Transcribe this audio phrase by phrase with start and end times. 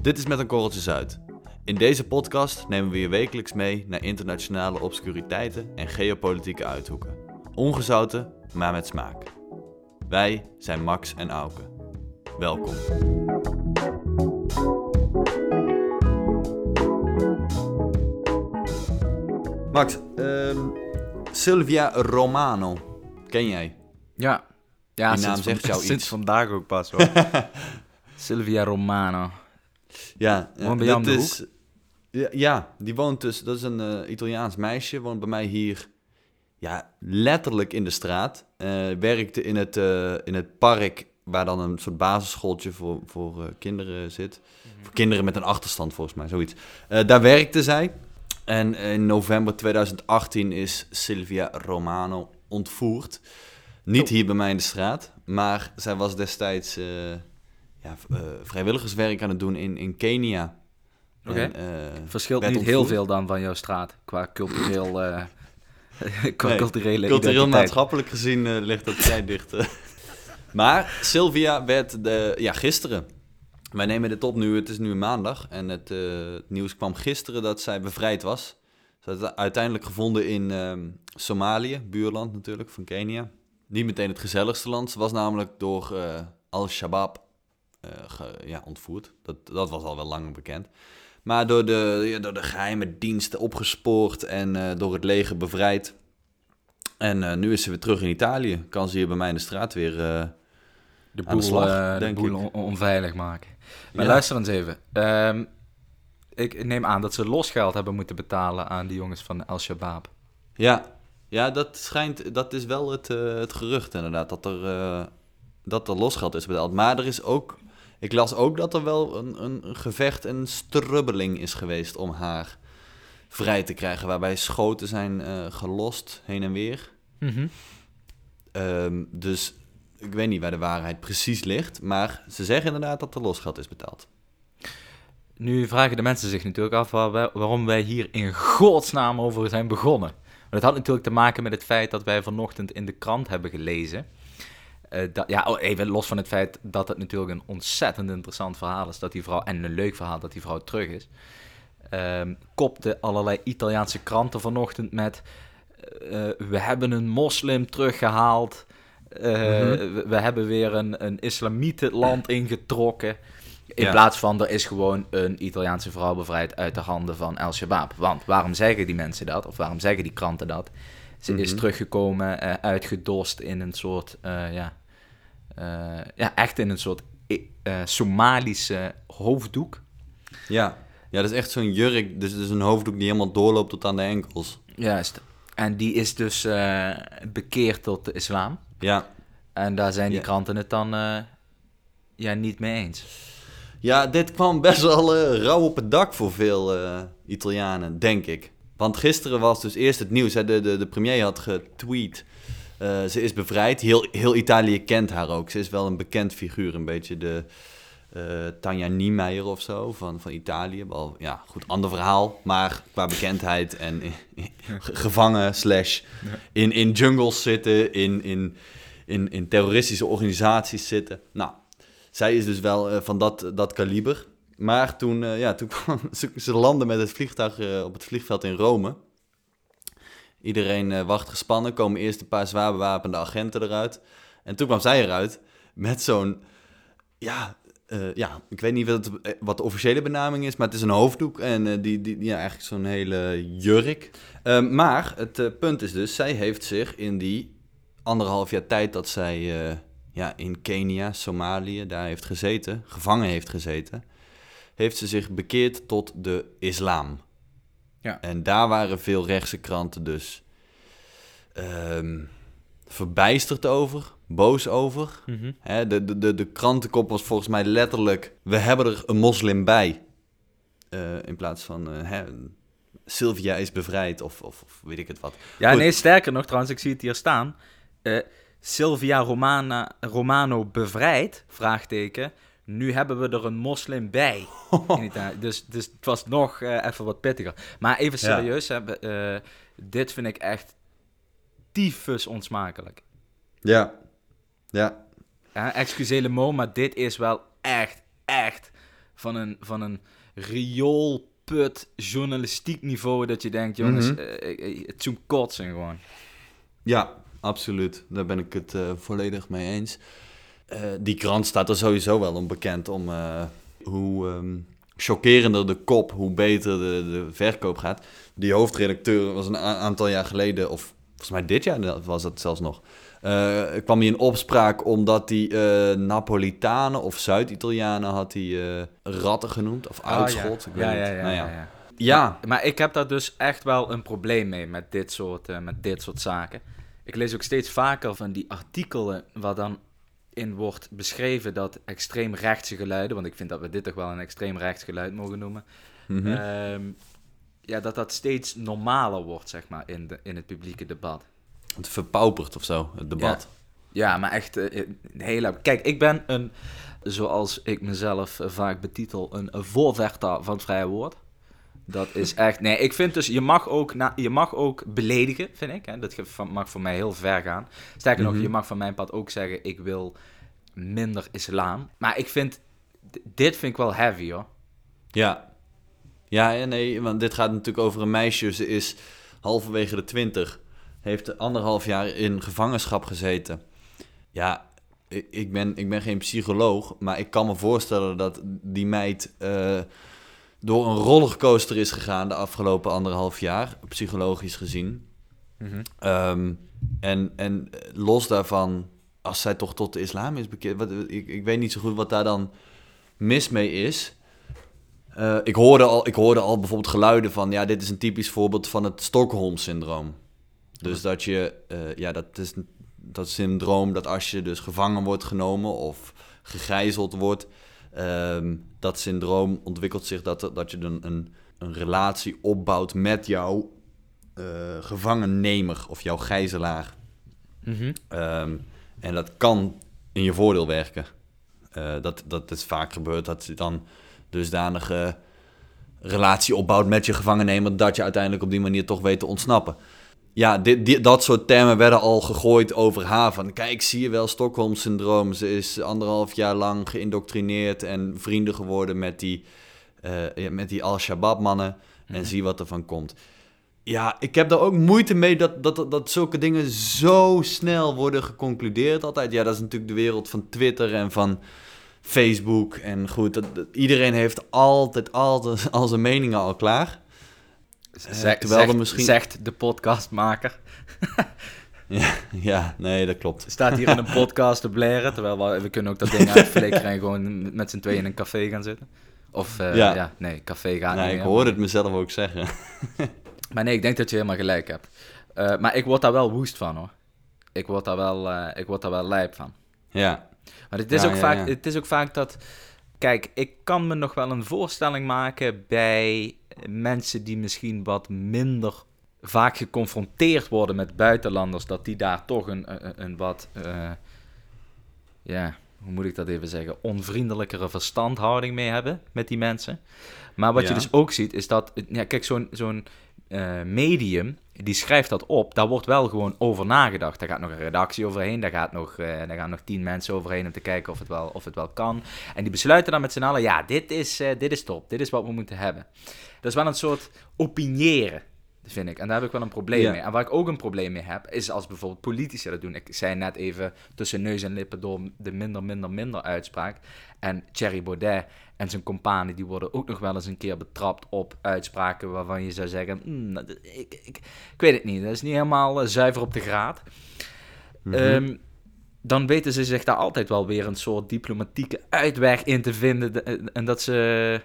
[0.00, 1.18] Dit is Met een Korreltje Zuid.
[1.64, 7.14] In deze podcast nemen we je wekelijks mee naar internationale obscuriteiten en geopolitieke uithoeken.
[7.54, 9.22] Ongezouten, maar met smaak.
[10.08, 11.62] Wij zijn Max en Auke.
[12.38, 12.74] Welkom.
[19.72, 20.58] Max, ehm,
[21.32, 22.76] Sylvia Romano,
[23.28, 23.76] ken jij?
[24.16, 24.44] Ja.
[24.94, 26.08] Ja, Die naam zegt jou sinds iets.
[26.08, 27.08] vandaag ook pas hoor.
[28.16, 29.30] Sylvia Romano.
[30.18, 31.44] Ja, Woont bij jou om dat de is,
[32.10, 35.88] ja, ja, die woont dus, dat is een eh, Italiaans meisje, woont bij mij hier,
[36.58, 38.44] ja, letterlijk in de straat.
[38.56, 43.44] Eh, werkte in het, eh, in het park waar dan een soort basisschooltje voor, voor
[43.44, 44.40] eh, kinderen zit.
[44.82, 46.54] Voor kinderen met een achterstand volgens mij, zoiets.
[46.88, 47.92] Eh, daar werkte zij.
[48.44, 53.20] En in november 2018 is Silvia Romano ontvoerd.
[53.84, 54.08] Niet Oh.
[54.08, 56.84] hier bij mij in de straat, maar zij was destijds eh,
[57.82, 60.58] ja, eh, vrijwilligerswerk aan het doen in, in Kenia.
[61.26, 61.42] Oké.
[61.42, 61.64] Eh,
[62.06, 65.24] Verschilt niet heel veel dan van jouw straat qua cultureel, eh,
[66.36, 67.48] qua Nee, culturele Cultureel identiteit.
[67.48, 69.54] maatschappelijk gezien eh, ligt dat vrij dicht.
[70.52, 73.06] maar Sylvia werd de, ja, gisteren.
[73.72, 75.46] Wij nemen dit op nu, het is nu maandag.
[75.50, 78.56] En het, eh, het nieuws kwam gisteren dat zij bevrijd was.
[78.98, 83.30] Ze werd uiteindelijk gevonden in ehm, Somalië, buurland natuurlijk, van Kenia.
[83.68, 84.90] Niet meteen het gezelligste land.
[84.90, 87.22] Ze was namelijk door eh, Al-Shabaab
[88.06, 89.12] ge- ja, ontvoerd.
[89.22, 90.66] Dat, dat was al wel langer bekend.
[91.22, 95.94] Maar door de, door de geheime diensten opgespoord en eh, door het leger bevrijd.
[96.98, 98.64] En eh, nu is ze weer terug in Italië.
[98.68, 99.92] Kan ze hier bij mij in de straat weer...
[99.92, 100.28] eh, de
[101.12, 103.50] de boel, slag, eh, de denk boel on- onveilig maken.
[103.94, 104.10] Maar Ja.
[104.10, 104.78] luister eens even.
[104.92, 105.44] Ehm,
[106.34, 110.08] ik neem aan dat ze losgeld hebben moeten betalen aan die jongens van Al-Shabaab.
[110.54, 110.84] Ja,
[111.28, 115.02] ja dat, schijnt, dat is wel het, eh, het gerucht inderdaad, dat er, eh,
[115.64, 116.72] dat er losgeld is betaald.
[116.72, 117.58] Maar er is ook,
[118.00, 122.58] ik las ook dat er wel een, een, gevecht, een strubbeling is geweest om haar
[123.28, 124.06] vrij te krijgen.
[124.08, 126.90] Waarbij schoten zijn eh, gelost heen en weer.
[128.52, 129.54] Ehm, dus
[129.98, 131.82] ik weet niet waar de waarheid precies ligt.
[131.82, 134.08] Maar ze zeggen inderdaad dat er losgeld is betaald.
[135.36, 139.48] Nu vragen de mensen zich natuurlijk af waar wij- waarom wij hier in godsnaam over
[139.48, 140.12] zijn begonnen.
[140.22, 143.28] Maar dat had natuurlijk te maken met het feit dat wij vanochtend in de krant
[143.28, 144.06] hebben gelezen.
[144.90, 148.56] Eh, dat, ja, oh, even los van het feit dat het natuurlijk een ontzettend interessant
[148.56, 151.08] verhaal is dat die vrouw, en een leuk verhaal dat die vrouw terug is.
[151.90, 155.22] ehm, kopte allerlei Italiaanse kranten vanochtend met:
[156.10, 158.66] eh, We hebben een moslim teruggehaald.
[159.08, 163.16] eh, we, we hebben weer een, een islamietenland ingetrokken.
[163.74, 163.90] In Ja.
[163.90, 167.92] plaats van er is gewoon een Italiaanse vrouw bevrijd uit de handen van Al-Shabaab.
[167.96, 169.46] Want waarom zeggen die mensen dat?
[169.46, 170.70] Of waarom zeggen die kranten dat?
[171.20, 171.56] Ze is Mhm.
[171.58, 174.79] teruggekomen, eh, uitgedost in een soort, eh, ja, eh,
[176.14, 177.02] ja, echt in een soort
[177.62, 179.82] eh, Somalische hoofddoek.
[180.48, 180.76] Ja,
[181.10, 183.84] ja dat is echt zo'n jurk, dus het is een hoofddoek die helemaal doorloopt tot
[183.84, 184.58] aan de enkels.
[184.74, 185.20] Juist.
[185.54, 186.90] En die is dus eh,
[187.32, 188.58] bekeerd tot de islam.
[188.78, 189.06] Ja,
[189.52, 190.24] En daar zijn die Ja.
[190.24, 191.16] kranten het dan eh,
[192.16, 193.04] ja, niet mee eens.
[193.80, 198.26] Ja, dit kwam best wel eh, rauw op het dak voor veel eh, Italianen, denk
[198.26, 198.52] ik.
[198.76, 200.34] Want gisteren was dus eerst het nieuws.
[200.34, 202.24] Hè, de, de, de premier had getweet.
[202.80, 203.80] Eh, ze is bevrijd.
[203.80, 205.50] Heel, heel Italië kent haar ook.
[205.50, 206.74] Ze is wel een bekend figuur.
[206.74, 207.44] Een beetje de
[208.12, 210.84] eh Tanja Niemeyer of zo van, van Italië.
[210.84, 212.40] Wel, ja, goed, ander verhaal.
[212.44, 214.02] Maar qua bekendheid en
[214.80, 216.00] ge- gevangen slash
[216.52, 217.92] in, in jungles zitten.
[217.92, 218.56] In, in,
[219.06, 221.20] in, in terroristische organisaties zitten.
[221.32, 221.50] Nou,
[222.10, 224.26] zij is dus wel eh, van dat, dat kaliber.
[224.56, 228.54] Maar toen, ja, toen kwam ze, ze landden met het vliegtuig op het vliegveld in
[228.54, 228.94] Rome.
[230.42, 231.74] Iedereen eh, wacht gespannen.
[231.74, 234.00] Komen eerst een paar zwaar bewapende agenten eruit.
[234.44, 235.40] En toen kwam zij eruit
[235.74, 236.42] met zo'n...
[237.18, 237.56] Ja,
[237.86, 240.76] eh, ja, ik weet niet wat, het, eh, wat de officiële benaming is, maar het
[240.76, 244.10] is een hoofddoek en die, die, ja, eigenlijk zo'n hele jurk.
[244.42, 247.56] Ehm, maar het punt is dus, zij heeft zich in die
[248.02, 249.40] anderhalf jaar tijd dat zij
[250.12, 254.04] ja, in Kenia, Somalië, daar heeft gezeten, gevangen heeft gezeten,
[254.74, 257.20] heeft ze zich bekeerd tot de islam.
[258.00, 258.20] Ja.
[258.20, 260.42] En daar waren veel rechtse kranten dus
[261.52, 262.24] ehm,
[262.86, 265.10] verbijsterd over, boos over.
[265.60, 269.64] Hè, de, de, de, de krantenkop was volgens mij letterlijk: we hebben er een moslim
[269.64, 270.02] bij.
[270.88, 272.24] Eh, in plaats van eh, hè,
[273.06, 275.34] Sylvia is bevrijd of, of, of weet ik het wat.
[275.58, 275.78] Ja, Goed.
[275.78, 277.56] nee, sterker nog, trouwens, ik zie het hier staan.
[278.02, 278.18] Eh,
[278.60, 282.32] Sylvia Romana, Romano bevrijd, vraagteken.
[282.76, 284.46] Nu hebben we er een moslim bij.
[284.88, 285.38] in Italië.
[285.38, 287.54] Dus, dus het was nog eh, even wat pittiger.
[287.78, 288.36] Maar even Ja.
[288.36, 289.40] serieus, hè, eh,
[289.82, 290.74] dit vind ik echt
[291.72, 293.02] tyfus onsmakelijk.
[293.60, 293.94] Ja,
[294.70, 295.04] ja,
[295.54, 298.70] Ja, excuseer le mot, maar dit is wel echt, echt
[299.14, 300.00] van een, van een
[300.34, 304.18] rioolput journalistiek niveau dat je denkt, jongens, Mhm.
[304.20, 305.98] eh, eh, het zo'n kotsen gewoon.
[306.82, 308.04] Ja, absoluut.
[308.08, 309.98] Daar ben ik het volledig mee eens.
[310.70, 313.42] Eh, die krant staat er sowieso wel om bekend om eh,
[313.82, 314.56] hoe ehm,
[314.96, 318.04] chockerender de kop, hoe beter de, de verkoop gaat.
[318.34, 322.60] Die hoofdredacteur was een aantal jaar geleden, of volgens mij dit jaar was dat zelfs
[322.60, 322.80] nog,
[323.20, 329.88] eh, kwam hij in opspraak omdat hij eh, Napolitanen of Zuid-Italianen had hij ratten genoemd,
[329.88, 330.66] of uitschot.
[330.66, 331.08] Ik weet Ah, ja, niet.
[331.08, 331.68] ja, ja, Nou ja, ja.
[331.96, 335.60] Ja, Maar, maar ik heb daar dus echt wel een probleem mee met dit, soort,
[335.62, 336.60] met dit soort zaken.
[337.04, 339.78] Ik lees ook steeds vaker van die artikelen waar dan
[340.40, 344.10] in wordt beschreven dat extreem rechtse geluiden, want ik vind dat we dit toch wel
[344.10, 345.64] een extreem rechts geluid mogen noemen,
[346.06, 346.26] Mhm.
[346.26, 346.90] ehm,
[347.60, 351.24] ja, dat dat steeds normaler wordt, zeg maar, in, de, in het publieke debat.
[351.76, 353.48] het verpaupert of zo, het debat.
[353.92, 355.58] Ja, maar echt eh, een hele...
[355.62, 356.52] Kijk, ik ben een,
[357.02, 361.16] zoals ik mezelf eh, vaak betitel, een voorvechter van het vrije woord.
[361.90, 362.60] Dat is echt...
[362.60, 365.86] Nee, ik vind dus, je mag ook, na, je mag ook beledigen, vind ik.
[365.86, 365.98] Hè?
[365.98, 366.16] Dat
[366.50, 367.68] mag voor mij heel ver gaan.
[367.96, 368.42] Sterker nog, Mhm.
[368.42, 370.16] je mag van mijn pad ook zeggen, ik wil
[370.74, 371.90] minder islam.
[371.98, 372.60] Maar ik vind,
[373.34, 374.46] dit vind ik wel heavy, hoor.
[375.08, 375.48] Ja.
[376.28, 378.52] Ja, ja, nee, want dit gaat natuurlijk over een meisje.
[378.52, 378.96] Ze is
[379.40, 380.60] halverwege de twintig.
[381.00, 383.62] Heeft anderhalf jaar in gevangenschap gezeten.
[384.30, 384.66] Ja,
[385.08, 389.34] ik, ik, ben, ik ben geen psycholoog, maar ik kan me voorstellen dat die meid
[389.38, 389.80] eh,
[390.60, 395.06] door een rollercoaster is gegaan de afgelopen anderhalf jaar, psychologisch gezien.
[395.98, 396.52] Ehm,
[397.00, 398.86] en, en los daarvan,
[399.22, 401.96] als zij toch tot de islam is bekeerd, wat, ik, ik weet niet zo goed
[401.96, 402.50] wat daar dan
[403.16, 404.16] mis mee is.
[405.08, 408.30] Eh, ik, hoorde al, ik hoorde al bijvoorbeeld geluiden van, ja, dit is een typisch
[408.30, 410.14] voorbeeld van het Stockholm-syndroom.
[410.72, 412.52] Dus dat je, eh, ja, dat is
[413.02, 416.12] dat syndroom dat als je dus gevangen wordt genomen of
[416.42, 417.46] gegijzeld wordt,
[417.92, 423.26] ehm, dat syndroom ontwikkelt zich dat, er- dat je een, een, een relatie opbouwt met
[423.26, 423.72] jouw
[424.34, 424.44] eh,
[424.80, 426.94] gevangennemer of jouw gijzelaar.
[427.64, 427.92] Mhm.
[428.08, 428.56] Ehm,
[429.00, 429.80] en dat kan
[430.12, 431.04] in je voordeel werken.
[431.72, 433.82] Eh, dat, dat is vaak gebeurd dat je dan
[434.30, 435.16] dusdanige
[436.00, 437.76] relatie opbouwt met je gevangennemer...
[437.76, 439.76] dat je uiteindelijk op die manier toch weet te ontsnappen.
[440.40, 443.32] Ja, dit, dit- dat soort termen werden al gegooid over haar.
[443.32, 445.32] Van, kijk, zie je wel, Stockholm-syndroom.
[445.32, 449.44] Ze is anderhalf jaar lang geïndoctrineerd en vrienden geworden met die,
[450.00, 451.76] eh, met die Al-Shabaab-mannen.
[452.06, 453.14] En zie wat er van komt.
[453.82, 458.22] Ja, ik heb daar ook moeite mee dat, dat, dat zulke dingen zo snel worden
[458.22, 459.32] geconcludeerd altijd.
[459.32, 461.38] Ja, dat is natuurlijk de wereld van Twitter en van
[462.00, 462.74] Facebook.
[462.76, 467.00] En goed, dat, dat- iedereen heeft altijd, altijd al zijn meningen al klaar.
[467.92, 470.58] Zeg- terwijl er zegt- misschien- Zegt de podcastmaker.
[471.86, 473.44] Ja, ja, nee, dat klopt.
[473.52, 476.90] staat hier in een podcast te blaren, terwijl we, we kunnen ook dat ding uitflikkeren
[476.90, 478.88] en gewoon met z'n tweeën in een café gaan zitten.
[479.30, 479.94] Of, eh, ja.
[479.94, 480.12] Ja.
[480.16, 481.28] nee, café gaat Nee, niet ik meer.
[481.28, 482.46] hoorde het mezelf ook zeggen.
[483.54, 484.88] Maar nee, ik denk dat je helemaal gelijk hebt.
[485.34, 486.90] Eh, maar ik word daar wel woest van, hoor.
[487.52, 489.52] Ik word daar wel, eh, ik word daar wel lijp van.
[489.90, 490.28] Ja,
[490.70, 491.44] Maar het is, Ja, ook ja, vaak, ja.
[491.44, 492.36] het is ook vaak dat...
[492.98, 496.34] Kijk, ik kan me nog wel een voorstelling maken bij
[496.68, 498.74] mensen die misschien wat minder
[499.22, 503.90] vaak geconfronteerd worden met buitenlanders, dat die daar toch een, een, een wat, eh,
[505.22, 509.80] ja, hoe moet ik dat even zeggen, onvriendelijkere verstandhouding mee hebben met die mensen.
[510.34, 512.86] Maar wat je dus ook ziet, is dat, ja, kijk, zo'n zo'n
[513.28, 517.18] eh, medium, die schrijft dat op, daar wordt wel gewoon over nagedacht.
[517.20, 520.14] Daar gaat nog een redactie overheen, daar, gaat nog, eh, daar gaan nog tien mensen
[520.14, 522.02] overheen om te kijken of het wel, of het wel kan.
[522.34, 525.00] En die besluiten dan met z'n allen, ja, dit is, eh, dit is top, dit
[525.00, 525.86] is wat we moeten hebben.
[526.40, 528.22] Dat is wel een soort opiniëren,
[528.64, 528.98] vind ik.
[528.98, 530.00] En daar heb ik wel een probleem mee.
[530.00, 532.74] En waar ik ook een probleem mee heb, is als bijvoorbeeld politici dat doen.
[532.74, 536.76] Ik zei net even tussen neus en lippen door de minder, minder, minder uitspraak.
[537.18, 538.26] En Thierry Baudet
[538.56, 542.42] en zijn companen, die worden ook nog wel eens een keer betrapt op uitspraken waarvan
[542.42, 544.18] je zou zeggen, "Hmm, ik, ik,
[544.54, 546.82] ik weet het niet, dat is niet helemaal eh, zuiver op de graad.
[547.82, 547.94] Mhm.
[547.94, 548.36] Ehm,
[549.02, 553.12] dan weten ze zich daar altijd wel weer een soort diplomatieke uitweg in te vinden.
[553.12, 554.40] de- eh, En dat ze,